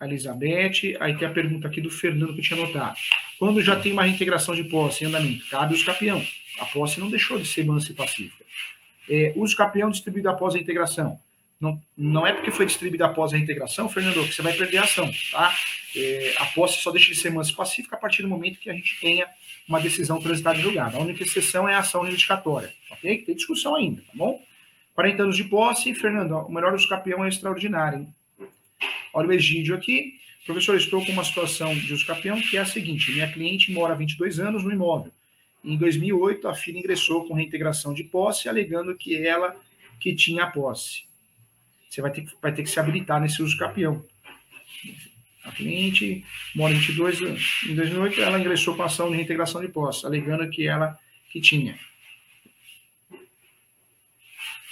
Elizabeth, 0.00 0.96
aí 1.00 1.16
tem 1.16 1.26
a 1.26 1.30
pergunta 1.30 1.66
aqui 1.66 1.80
do 1.80 1.90
Fernando 1.90 2.34
que 2.34 2.40
eu 2.40 2.44
tinha 2.44 2.60
notado. 2.60 2.96
Quando 3.38 3.62
já 3.62 3.76
tem 3.76 3.92
uma 3.92 4.02
reintegração 4.02 4.54
de 4.54 4.64
posse 4.64 5.04
em 5.04 5.06
andamento, 5.06 5.48
cabe 5.48 5.74
o 5.74 5.84
capião. 5.84 6.22
A 6.60 6.66
posse 6.66 7.00
não 7.00 7.08
deixou 7.08 7.38
de 7.38 7.46
ser 7.46 7.64
mansa 7.64 7.92
e 7.92 7.94
pacífica. 7.94 8.44
É, 9.08 9.32
uso 9.36 9.56
capião 9.56 9.90
distribuído 9.90 10.28
após 10.28 10.54
a 10.54 10.58
integração. 10.58 11.18
Não, 11.58 11.80
não 11.96 12.26
é 12.26 12.34
porque 12.34 12.50
foi 12.50 12.66
distribuído 12.66 13.04
após 13.04 13.32
a 13.32 13.38
integração, 13.38 13.88
Fernando, 13.88 14.26
que 14.26 14.34
você 14.34 14.42
vai 14.42 14.52
perder 14.52 14.78
a 14.78 14.82
ação, 14.82 15.10
tá? 15.32 15.54
É, 15.96 16.34
a 16.38 16.44
posse 16.46 16.82
só 16.82 16.90
deixa 16.90 17.12
de 17.12 17.18
ser 17.18 17.30
mansa 17.30 17.50
e 17.50 17.54
pacífica 17.54 17.96
a 17.96 17.98
partir 17.98 18.20
do 18.20 18.28
momento 18.28 18.58
que 18.58 18.68
a 18.68 18.74
gente 18.74 19.00
tenha 19.00 19.26
uma 19.66 19.80
decisão 19.80 20.20
transitada 20.20 20.56
de 20.58 20.62
julgado. 20.62 20.98
A 20.98 21.00
única 21.00 21.22
exceção 21.22 21.66
é 21.66 21.74
a 21.74 21.78
ação 21.78 22.02
reivindicatória, 22.02 22.70
ok? 22.90 23.22
Tem 23.22 23.34
discussão 23.34 23.74
ainda, 23.74 24.02
tá 24.02 24.12
bom? 24.14 24.42
40 24.96 25.22
anos 25.22 25.36
de 25.36 25.44
posse, 25.44 25.94
Fernando, 25.94 26.38
o 26.38 26.50
melhor 26.50 26.74
uso 26.74 26.88
capião 26.88 27.22
é 27.22 27.28
extraordinário, 27.28 28.00
hein? 28.00 28.14
Olha 29.12 29.28
o 29.28 29.32
Egídio 29.32 29.76
aqui. 29.76 30.14
Professor, 30.46 30.74
estou 30.76 31.04
com 31.04 31.12
uma 31.12 31.22
situação 31.22 31.74
de 31.74 31.92
uso 31.92 32.06
capião 32.06 32.40
que 32.40 32.56
é 32.56 32.60
a 32.60 32.66
seguinte: 32.66 33.12
minha 33.12 33.30
cliente 33.30 33.70
mora 33.72 33.92
há 33.92 33.96
22 33.96 34.40
anos 34.40 34.64
no 34.64 34.72
imóvel. 34.72 35.12
Em 35.62 35.76
2008, 35.76 36.48
a 36.48 36.54
filha 36.54 36.78
ingressou 36.78 37.26
com 37.26 37.34
reintegração 37.34 37.92
de 37.92 38.04
posse, 38.04 38.48
alegando 38.48 38.96
que 38.96 39.26
ela 39.26 39.54
que 40.00 40.14
tinha 40.14 40.44
a 40.44 40.46
posse. 40.46 41.04
Você 41.90 42.00
vai 42.00 42.10
ter, 42.10 42.22
que, 42.22 42.32
vai 42.40 42.54
ter 42.54 42.62
que 42.62 42.70
se 42.70 42.80
habilitar 42.80 43.20
nesse 43.20 43.42
uso 43.42 43.56
capião. 43.56 44.04
A 45.44 45.52
cliente 45.52 46.24
mora 46.54 46.72
em 46.72 46.78
22 46.78 47.20
anos. 47.22 47.60
Em 47.68 47.74
2008, 47.74 48.20
ela 48.22 48.38
ingressou 48.38 48.74
com 48.74 48.82
ação 48.82 49.10
de 49.10 49.16
reintegração 49.16 49.60
de 49.60 49.68
posse, 49.68 50.06
alegando 50.06 50.48
que 50.48 50.66
ela 50.66 50.98
que 51.30 51.40
tinha. 51.40 51.78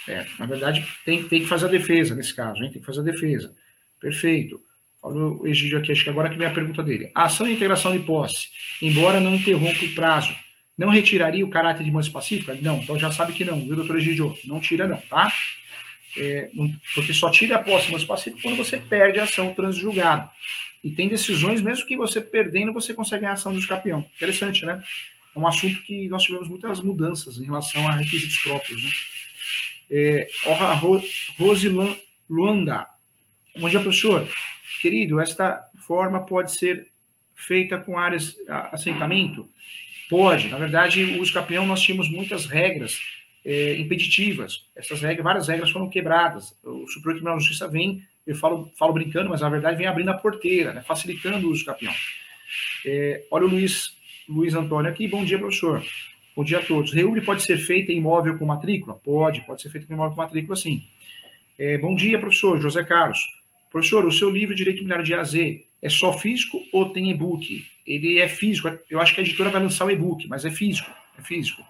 É, 0.07 0.25
na 0.37 0.45
verdade, 0.45 0.85
tem, 1.03 1.23
tem 1.23 1.41
que 1.41 1.47
fazer 1.47 1.65
a 1.65 1.69
defesa 1.69 2.13
nesse 2.15 2.33
caso, 2.33 2.63
hein? 2.63 2.71
tem 2.71 2.79
que 2.79 2.85
fazer 2.85 3.01
a 3.01 3.03
defesa. 3.03 3.55
Perfeito. 3.99 4.61
Olha 5.01 5.19
o 5.19 5.47
Egídio 5.47 5.77
aqui, 5.77 5.91
acho 5.91 6.03
que 6.03 6.09
agora 6.09 6.29
que 6.29 6.37
vem 6.37 6.47
a 6.47 6.53
pergunta 6.53 6.81
dele. 6.81 7.11
A 7.13 7.25
ação 7.25 7.45
de 7.45 7.53
integração 7.53 7.91
de 7.91 8.03
posse, 8.03 8.49
embora 8.81 9.19
não 9.19 9.35
interrompa 9.35 9.85
o 9.85 9.93
prazo, 9.93 10.35
não 10.77 10.89
retiraria 10.89 11.45
o 11.45 11.49
caráter 11.49 11.83
de 11.83 11.91
mansa 11.91 12.11
pacífica? 12.11 12.57
Não, 12.61 12.77
então 12.77 12.97
já 12.97 13.11
sabe 13.11 13.33
que 13.33 13.45
não, 13.45 13.59
viu, 13.61 13.75
doutor 13.75 13.97
Egídio? 13.97 14.35
Não 14.45 14.59
tira 14.59 14.87
não, 14.87 14.97
tá? 14.97 15.31
É, 16.17 16.49
porque 16.93 17.13
só 17.13 17.29
tira 17.29 17.57
a 17.57 17.59
posse 17.63 17.87
de 17.87 17.93
mansa 17.93 18.05
pacífica 18.05 18.41
quando 18.41 18.57
você 18.57 18.77
perde 18.77 19.19
a 19.19 19.23
ação 19.23 19.53
transjulgada. 19.53 20.29
E 20.83 20.91
tem 20.91 21.07
decisões, 21.07 21.61
mesmo 21.61 21.85
que 21.85 21.97
você 21.97 22.21
perdendo, 22.21 22.73
você 22.73 22.93
consegue 22.93 23.25
a 23.25 23.33
ação 23.33 23.51
do 23.51 23.59
escapião. 23.59 24.05
Interessante, 24.15 24.65
né? 24.65 24.83
É 25.35 25.39
um 25.39 25.47
assunto 25.47 25.81
que 25.81 26.07
nós 26.09 26.23
tivemos 26.23 26.47
muitas 26.47 26.79
mudanças 26.79 27.37
em 27.37 27.45
relação 27.45 27.87
a 27.87 27.91
requisitos 27.93 28.37
próprios, 28.37 28.83
né? 28.83 28.89
É, 29.89 30.27
Rose 31.37 31.69
Luanda, 32.29 32.87
Bom 33.57 33.69
dia, 33.69 33.79
professor. 33.79 34.27
Querido, 34.81 35.21
esta 35.21 35.65
forma 35.87 36.25
pode 36.25 36.51
ser 36.51 36.87
feita 37.33 37.77
com 37.77 37.97
áreas 37.97 38.35
assentamento? 38.71 39.47
Pode. 40.09 40.49
Na 40.49 40.57
verdade, 40.57 41.03
o 41.03 41.21
uso 41.21 41.31
capião 41.31 41.65
nós 41.65 41.81
tínhamos 41.81 42.09
muitas 42.09 42.45
regras 42.45 42.99
é, 43.45 43.77
impeditivas. 43.77 44.65
Essas 44.75 45.01
regras, 45.01 45.23
várias 45.23 45.47
regras 45.47 45.71
foram 45.71 45.89
quebradas. 45.89 46.53
O 46.63 46.85
Superior 46.87 47.13
Tribunal 47.13 47.37
de 47.37 47.43
Justiça 47.45 47.67
vem, 47.67 48.03
eu 48.27 48.35
falo, 48.35 48.69
falo 48.77 48.91
brincando, 48.91 49.29
mas 49.29 49.39
na 49.39 49.47
verdade 49.47 49.77
vem 49.77 49.87
abrindo 49.87 50.09
a 50.09 50.15
porteira, 50.15 50.73
né, 50.73 50.81
facilitando 50.81 51.47
o 51.47 51.51
uso. 51.51 51.65
É, 52.85 53.23
olha 53.31 53.45
o 53.45 53.49
Luiz, 53.49 53.95
Luiz 54.27 54.53
Antônio 54.53 54.91
aqui. 54.91 55.07
Bom 55.07 55.23
dia, 55.23 55.39
professor. 55.39 55.81
Bom 56.35 56.43
dia 56.43 56.59
a 56.59 56.61
todos. 56.61 56.91
Reúne 56.91 57.21
pode 57.21 57.43
ser 57.43 57.57
feita 57.57 57.93
em 57.93 57.97
imóvel 57.97 58.37
com 58.37 58.45
matrícula? 58.45 58.95
Pode, 58.95 59.39
pode 59.45 59.61
ser 59.61 59.69
feita 59.69 59.87
em 59.89 59.93
imóvel 59.93 60.15
com 60.15 60.21
matrícula, 60.21 60.57
sim. 60.57 60.83
É, 61.57 61.77
bom 61.77 61.95
dia, 61.95 62.19
professor 62.19 62.59
José 62.59 62.83
Carlos. 62.83 63.19
Professor, 63.71 64.05
o 64.05 64.11
seu 64.11 64.29
livro 64.29 64.53
Direito 64.53 64.79
Imobiliário 64.79 65.05
de 65.05 65.13
A 65.13 65.21
a 65.21 65.23
Z 65.23 65.63
é 65.81 65.89
só 65.89 66.11
físico 66.11 66.61
ou 66.73 66.89
tem 66.89 67.09
e-book? 67.09 67.65
Ele 67.87 68.19
é 68.19 68.27
físico. 68.27 68.69
Eu 68.89 68.99
acho 68.99 69.15
que 69.15 69.21
a 69.21 69.23
editora 69.23 69.49
vai 69.49 69.61
lançar 69.61 69.85
o 69.85 69.91
e-book, 69.91 70.27
mas 70.27 70.43
é 70.43 70.51
físico. 70.51 70.91
É 71.17 71.21
físico. 71.21 71.63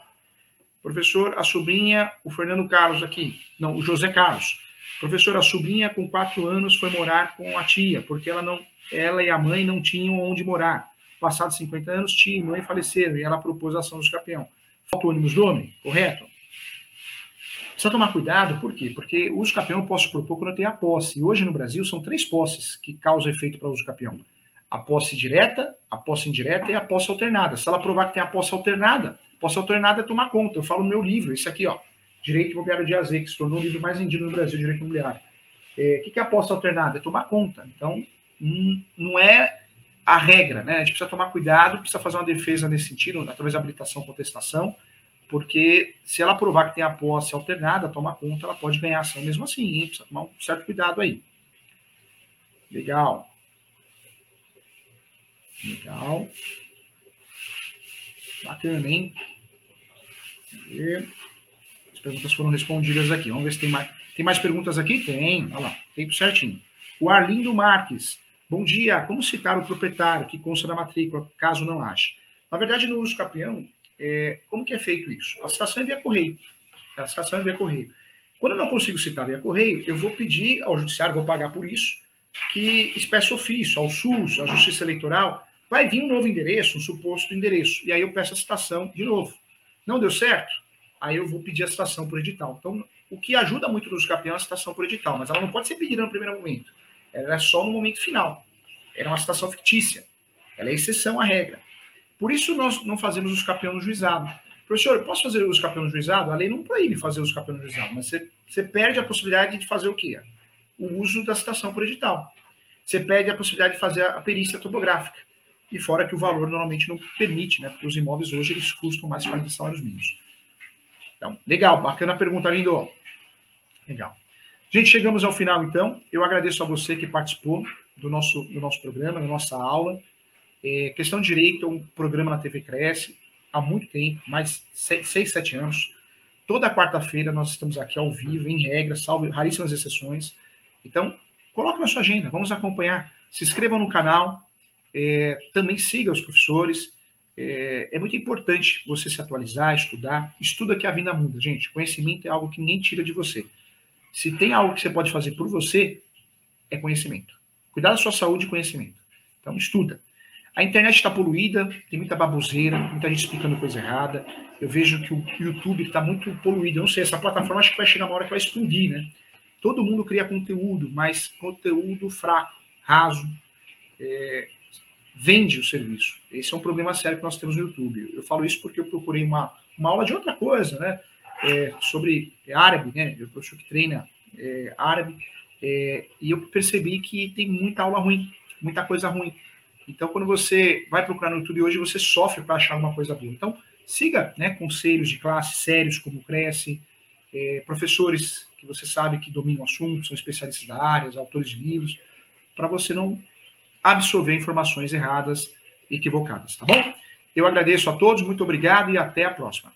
Professor, 0.82 1.38
a 1.38 1.44
sobrinha, 1.44 2.12
o 2.24 2.32
Fernando 2.32 2.68
Carlos 2.68 3.04
aqui. 3.04 3.40
Não, 3.60 3.76
o 3.76 3.84
José 3.84 4.08
Carlos. 4.08 4.60
Professor, 5.00 5.38
a 5.38 5.44
sobrinha 5.44 5.92
com 5.92 6.10
quatro 6.10 6.48
anos 6.48 6.76
foi 6.76 6.90
morar 6.90 7.38
com 7.38 7.56
a 7.56 7.64
tia, 7.64 8.02
porque 8.02 8.32
ela 8.32 8.42
não, 8.42 8.60
ela 8.92 9.22
e 9.22 9.30
a 9.30 9.38
mãe 9.38 9.64
não 9.64 9.80
tinham 9.80 10.20
onde 10.20 10.44
morar. 10.44 10.90
Passados 11.20 11.58
50 11.58 11.92
anos, 11.92 12.14
tia 12.14 12.40
e 12.40 12.44
mãe 12.44 12.64
faleceram 12.64 13.16
e 13.16 13.22
ela 13.22 13.38
propôs 13.38 13.76
a 13.76 13.80
ação 13.80 14.00
do 14.00 14.04
escapião. 14.04 14.48
Ônibus 14.94 15.34
do 15.34 15.46
homem? 15.46 15.74
Correto? 15.84 16.26
Precisa 17.74 17.92
tomar 17.92 18.14
cuidado, 18.14 18.60
por 18.62 18.74
quê? 18.74 18.90
Porque 18.90 19.30
o 19.30 19.40
uso 19.40 19.54
capião 19.54 19.80
eu 19.80 19.86
posso 19.86 20.10
propor 20.10 20.38
quando 20.38 20.52
eu 20.52 20.56
tenho 20.56 20.70
a 20.70 20.72
posse. 20.72 21.20
E 21.20 21.24
hoje 21.24 21.44
no 21.44 21.52
Brasil 21.52 21.84
são 21.84 22.02
três 22.02 22.24
posses 22.24 22.78
que 22.78 22.94
causam 22.94 23.32
efeito 23.32 23.60
para 23.60 23.68
o 23.68 23.74
uso 23.74 23.86
capião. 23.86 24.18
A 24.72 24.78
posse 24.78 25.16
direta, 25.16 25.76
a 25.92 25.98
posse 25.98 26.30
indireta 26.30 26.72
e 26.72 26.76
a 26.76 26.82
posse 26.82 27.12
alternada. 27.12 27.58
Se 27.58 27.68
ela 27.68 27.80
provar 27.80 28.08
que 28.08 28.14
tem 28.14 28.24
a 28.24 28.28
posse 28.28 28.54
alternada, 28.54 29.20
posse 29.40 29.58
alternada 29.58 30.02
é 30.02 30.04
tomar 30.04 30.30
conta. 30.30 30.58
Eu 30.58 30.64
falo 30.64 30.84
no 30.84 30.90
meu 30.90 31.02
livro, 31.02 31.34
esse 31.34 31.48
aqui, 31.50 31.68
ó, 31.68 31.78
Direito 32.24 32.54
Imobiliário 32.54 32.86
de 32.86 32.96
AZ, 32.96 33.10
que 33.10 33.28
se 33.28 33.38
tornou 33.38 33.60
o 33.60 33.62
livro 33.62 33.80
mais 33.82 34.00
vendido 34.00 34.26
no 34.26 34.32
Brasil, 34.32 34.58
Direito 34.58 34.80
Imobiliário. 34.80 35.20
É, 35.78 36.02
o 36.02 36.12
que 36.12 36.18
é 36.18 36.22
a 36.22 36.26
posse 36.26 36.52
alternada? 36.52 36.98
É 36.98 37.02
tomar 37.02 37.26
conta. 37.26 37.68
Então, 37.76 38.04
hum, 38.42 38.82
não 38.98 39.20
é 39.20 39.65
a 40.06 40.18
regra, 40.18 40.64
né? 40.64 40.76
A 40.76 40.80
gente 40.80 40.90
precisa 40.90 41.10
tomar 41.10 41.32
cuidado, 41.32 41.80
precisa 41.80 42.00
fazer 42.00 42.18
uma 42.18 42.26
defesa 42.26 42.70
nesse 42.70 42.90
sentido, 42.90 43.22
através 43.22 43.54
da 43.54 43.60
habilitação 43.60 44.04
contestação, 44.04 44.76
porque 45.28 45.96
se 46.04 46.22
ela 46.22 46.36
provar 46.36 46.70
que 46.70 46.76
tem 46.76 46.84
a 46.84 46.90
posse 46.90 47.34
alternada, 47.34 47.90
toma 47.90 48.16
conta, 48.16 48.46
ela 48.46 48.56
pode 48.56 48.80
ganhar 48.80 49.00
ação 49.00 49.22
mesmo 49.24 49.44
assim, 49.46 49.64
hein? 49.64 49.88
precisa 49.88 50.08
tomar 50.08 50.24
um 50.24 50.30
certo 50.40 50.66
cuidado 50.66 51.02
aí. 51.02 51.24
Legal. 52.72 53.28
Legal. 55.64 56.28
Bacana, 58.44 58.88
hein? 58.88 59.14
As 61.94 62.00
perguntas 62.00 62.34
foram 62.34 62.50
respondidas 62.52 63.12
aqui. 63.12 63.30
Vamos 63.30 63.46
ver 63.46 63.54
se 63.54 63.60
tem 63.60 63.70
mais. 63.70 63.90
Tem 64.16 64.24
mais 64.24 64.40
perguntas 64.40 64.78
aqui? 64.78 65.00
Tem. 65.00 65.46
Olha 65.52 65.60
lá, 65.60 65.78
tempo 65.96 66.14
certinho. 66.14 66.62
O 67.00 67.10
Arlindo 67.10 67.54
Marques. 67.54 68.20
Bom 68.48 68.64
dia. 68.64 69.02
Como 69.02 69.24
citar 69.24 69.58
o 69.58 69.66
proprietário 69.66 70.28
que 70.28 70.38
consta 70.38 70.68
da 70.68 70.76
matrícula, 70.76 71.28
caso 71.36 71.66
não 71.66 71.82
ache? 71.82 72.14
Na 72.52 72.60
verdade, 72.60 72.86
no 72.86 73.00
uso 73.00 73.18
capião, 73.18 73.68
é, 73.98 74.40
como 74.48 74.64
que 74.64 74.74
é 74.74 74.78
feito 74.78 75.12
isso? 75.12 75.44
A 75.44 75.50
citação 75.50 75.82
é 75.82 75.86
via 75.86 76.00
correio. 76.00 76.38
A 76.96 77.08
citação 77.08 77.40
é 77.40 77.44
via 77.44 77.56
correio. 77.56 77.92
Quando 78.40 78.52
eu 78.52 78.58
não 78.60 78.70
consigo 78.70 79.00
citar 79.00 79.26
via 79.26 79.40
correio, 79.40 79.84
eu 79.88 79.98
vou 79.98 80.12
pedir 80.12 80.62
ao 80.62 80.78
judiciário, 80.78 81.16
vou 81.16 81.26
pagar 81.26 81.52
por 81.52 81.68
isso, 81.68 81.98
que 82.54 82.94
espécie 82.96 83.34
ofício, 83.34 83.82
ao 83.82 83.90
SUS, 83.90 84.40
à 84.40 84.46
Justiça 84.46 84.84
Eleitoral, 84.84 85.48
vai 85.68 85.90
vir 85.90 86.04
um 86.04 86.08
novo 86.08 86.28
endereço, 86.28 86.78
um 86.78 86.82
suposto 86.82 87.34
endereço. 87.34 87.84
E 87.84 87.92
aí 87.92 88.02
eu 88.02 88.14
peço 88.14 88.34
a 88.34 88.38
citação 88.38 88.92
de 88.96 89.04
novo. 89.04 89.34
Não 89.88 90.00
deu 90.00 90.12
certo? 90.12 90.54
Aí 91.02 91.16
eu 91.16 91.28
vou 91.28 91.42
pedir 91.42 91.64
a 91.64 91.68
citação 91.68 92.08
por 92.08 92.20
edital. 92.20 92.58
Então, 92.60 92.86
o 93.10 93.20
que 93.20 93.36
ajuda 93.36 93.68
muito 93.68 93.90
nos 93.90 94.06
campeões 94.06 94.34
é 94.34 94.36
a 94.36 94.40
citação 94.40 94.74
por 94.76 94.86
edital, 94.86 95.18
mas 95.18 95.32
ela 95.32 95.42
não 95.42 95.52
pode 95.52 95.68
ser 95.68 95.76
pedida 95.76 96.04
no 96.04 96.10
primeiro 96.12 96.36
momento. 96.36 96.72
Ela 97.16 97.36
é 97.36 97.40
só 97.40 97.66
no 97.66 97.72
momento 97.72 98.02
final. 98.02 98.46
Era 98.94 99.10
uma 99.10 99.18
citação 99.18 99.50
fictícia. 99.50 100.04
Ela 100.58 100.70
é 100.70 100.74
exceção 100.74 101.20
à 101.20 101.24
regra. 101.24 101.60
Por 102.20 102.32
isso 102.32 102.54
nós 102.56 102.86
não 102.86 102.98
fazemos 102.98 103.32
os 103.32 103.42
campeões 103.42 103.76
no 103.76 103.82
juizado. 103.82 104.30
Professor, 104.68 104.98
eu 104.98 105.06
posso 105.06 105.24
fazer 105.24 105.44
os 105.44 105.60
campeões 105.60 105.86
no 105.86 105.92
juizado? 105.92 106.32
A 106.32 106.36
lei 106.36 106.50
não 106.50 106.64
proíbe 106.64 106.98
fazer 106.98 107.22
os 107.22 107.32
campeões 107.32 107.62
no 107.62 107.68
juizado, 107.68 107.96
mas 107.96 108.08
você, 108.08 108.30
você 108.48 108.64
perde 108.64 109.00
a 109.00 109.04
possibilidade 109.04 109.58
de 109.58 109.66
fazer 109.66 109.88
o 109.88 109.94
quê? 109.94 110.20
O 110.78 111.02
uso 111.02 111.24
da 111.24 111.34
citação 111.34 111.74
por 111.74 111.84
edital. 111.84 112.34
Você 112.84 113.00
perde 113.00 113.30
a 113.30 113.36
possibilidade 113.36 113.76
de 113.76 113.80
fazer 113.80 114.04
a 114.04 114.22
perícia 114.22 114.60
topográfica. 114.60 115.18
E 115.72 115.80
fora 115.80 116.08
que 116.08 116.16
o 116.16 116.18
valor 116.18 116.50
normalmente 116.50 116.90
não 116.90 117.00
permite, 117.18 117.62
né? 117.62 117.70
Porque 117.70 117.88
os 117.88 117.96
imóveis 117.96 118.32
hoje 118.34 118.54
eles 118.54 118.72
custam 118.74 119.10
mais 119.10 119.24
de 119.24 119.30
40 119.30 119.50
salários 119.50 119.82
mínimos. 119.82 120.20
Então, 121.18 121.40
legal, 121.48 121.82
bacana 121.82 122.14
a 122.14 122.18
pergunta, 122.18 122.50
lindo. 122.50 122.90
Legal. 123.88 124.16
Gente, 124.76 124.90
chegamos 124.90 125.24
ao 125.24 125.32
final, 125.32 125.64
então. 125.64 126.02
Eu 126.12 126.22
agradeço 126.22 126.62
a 126.62 126.66
você 126.66 126.98
que 126.98 127.08
participou 127.08 127.66
do 127.96 128.10
nosso, 128.10 128.44
do 128.44 128.60
nosso 128.60 128.82
programa, 128.82 129.22
da 129.22 129.26
nossa 129.26 129.56
aula. 129.56 130.02
É, 130.62 130.90
questão 130.90 131.22
de 131.22 131.28
direito 131.28 131.66
é 131.66 131.70
um 131.70 131.80
programa 131.80 132.32
na 132.32 132.40
TV 132.40 132.60
Cresce 132.60 133.18
há 133.54 133.62
muito 133.62 133.88
tempo, 133.88 134.22
mais 134.28 134.66
seis, 134.74 135.32
sete 135.32 135.56
anos. 135.56 135.96
Toda 136.46 136.70
quarta-feira 136.70 137.32
nós 137.32 137.52
estamos 137.52 137.78
aqui 137.78 137.98
ao 137.98 138.12
vivo, 138.12 138.50
em 138.50 138.64
regra, 138.64 138.98
salvo 138.98 139.30
raríssimas 139.30 139.72
exceções. 139.72 140.36
Então, 140.84 141.18
coloque 141.54 141.80
na 141.80 141.88
sua 141.88 142.02
agenda, 142.02 142.30
vamos 142.30 142.52
acompanhar. 142.52 143.14
Se 143.32 143.46
inscreva 143.46 143.80
no 143.80 143.88
canal, 143.88 144.42
é, 144.94 145.40
também 145.54 145.78
siga 145.78 146.12
os 146.12 146.20
professores. 146.20 146.94
É, 147.38 147.92
é, 147.94 147.98
muito 147.98 148.18
importante 148.18 148.84
você 148.86 149.10
se 149.10 149.22
atualizar, 149.22 149.74
estudar. 149.74 150.36
Estuda 150.42 150.76
que 150.76 150.86
a 150.86 150.92
vida 150.92 151.14
muda, 151.14 151.40
gente. 151.40 151.72
Conhecimento 151.72 152.28
é 152.28 152.30
algo 152.30 152.50
que 152.50 152.60
ninguém 152.60 152.82
tira 152.82 153.06
de 153.06 153.14
você. 153.14 153.46
Se 154.16 154.32
tem 154.32 154.54
algo 154.54 154.74
que 154.74 154.80
você 154.80 154.90
pode 154.90 155.12
fazer 155.12 155.32
por 155.32 155.50
você, 155.50 156.02
é 156.72 156.78
conhecimento. 156.78 157.38
Cuidar 157.70 157.90
da 157.90 157.98
sua 157.98 158.14
saúde 158.14 158.46
e 158.46 158.50
conhecimento. 158.50 158.96
Então, 159.42 159.58
estuda. 159.58 160.00
A 160.56 160.64
internet 160.64 160.96
está 160.96 161.12
poluída, 161.12 161.68
tem 161.90 162.00
muita 162.00 162.16
baboseira, 162.16 162.78
muita 162.78 163.10
gente 163.10 163.26
explicando 163.26 163.58
coisa 163.58 163.78
errada. 163.78 164.26
Eu 164.62 164.70
vejo 164.70 165.02
que 165.02 165.14
o 165.14 165.22
YouTube 165.38 165.84
está 165.84 166.00
muito 166.00 166.34
poluído. 166.36 166.80
Eu 166.80 166.84
não 166.84 166.88
sei, 166.88 167.04
essa 167.04 167.18
plataforma 167.18 167.60
acho 167.60 167.72
que 167.72 167.78
vai 167.78 167.86
chegar 167.86 168.06
uma 168.06 168.16
hora 168.16 168.24
que 168.24 168.30
vai 168.30 168.40
explodir, 168.40 168.90
né? 168.90 169.06
Todo 169.62 169.84
mundo 169.84 170.06
cria 170.06 170.24
conteúdo, 170.24 170.90
mas 170.90 171.28
conteúdo 171.38 172.10
fraco, 172.10 172.54
raso, 172.84 173.28
é, 174.00 174.48
vende 175.14 175.60
o 175.60 175.64
serviço. 175.64 176.22
Esse 176.32 176.54
é 176.54 176.58
um 176.58 176.62
problema 176.62 176.94
sério 176.94 177.18
que 177.18 177.24
nós 177.24 177.38
temos 177.38 177.58
no 177.58 177.64
YouTube. 177.64 178.14
Eu 178.14 178.24
falo 178.24 178.46
isso 178.46 178.62
porque 178.62 178.80
eu 178.80 178.86
procurei 178.86 179.26
uma, 179.26 179.54
uma 179.78 179.90
aula 179.90 180.06
de 180.06 180.14
outra 180.14 180.34
coisa, 180.34 180.80
né? 180.80 181.02
É, 181.48 181.74
sobre 181.80 182.34
árabe, 182.54 182.92
né? 182.96 183.16
Eu 183.20 183.28
professor 183.28 183.58
que 183.58 183.70
treina 183.70 184.10
é, 184.38 184.74
árabe, 184.78 185.16
é, 185.62 186.06
e 186.22 186.32
eu 186.32 186.42
percebi 186.48 187.00
que 187.00 187.30
tem 187.36 187.50
muita 187.50 187.84
aula 187.84 188.00
ruim, 188.00 188.32
muita 188.62 188.84
coisa 188.84 189.10
ruim. 189.10 189.34
Então, 189.88 190.08
quando 190.08 190.26
você 190.26 190.88
vai 190.90 191.06
procurar 191.06 191.30
no 191.30 191.38
YouTube 191.38 191.62
hoje, 191.62 191.78
você 191.78 192.00
sofre 192.00 192.44
para 192.44 192.56
achar 192.56 192.74
alguma 192.74 192.94
coisa 192.94 193.14
boa. 193.14 193.32
Então, 193.32 193.58
siga 193.86 194.34
né, 194.38 194.52
conselhos 194.52 195.10
de 195.10 195.18
classe 195.18 195.56
sérios 195.56 196.00
como 196.00 196.24
Cresce, 196.24 196.82
é, 197.34 197.64
professores 197.66 198.48
que 198.58 198.66
você 198.66 198.86
sabe 198.86 199.20
que 199.20 199.30
dominam 199.30 199.62
o 199.62 199.66
assunto, 199.66 200.08
são 200.08 200.16
especialistas 200.16 200.68
da 200.68 200.82
área, 200.82 201.20
autores 201.20 201.50
de 201.52 201.58
livros, 201.58 202.00
para 202.56 202.68
você 202.68 202.94
não 202.94 203.22
absorver 203.84 204.36
informações 204.36 204.94
erradas, 204.94 205.54
equivocadas, 205.92 206.56
tá 206.56 206.66
bom? 206.66 206.94
Eu 207.36 207.46
agradeço 207.46 207.90
a 207.90 207.94
todos, 207.94 208.24
muito 208.24 208.44
obrigado 208.44 208.92
e 208.92 208.98
até 208.98 209.26
a 209.26 209.32
próxima. 209.32 209.72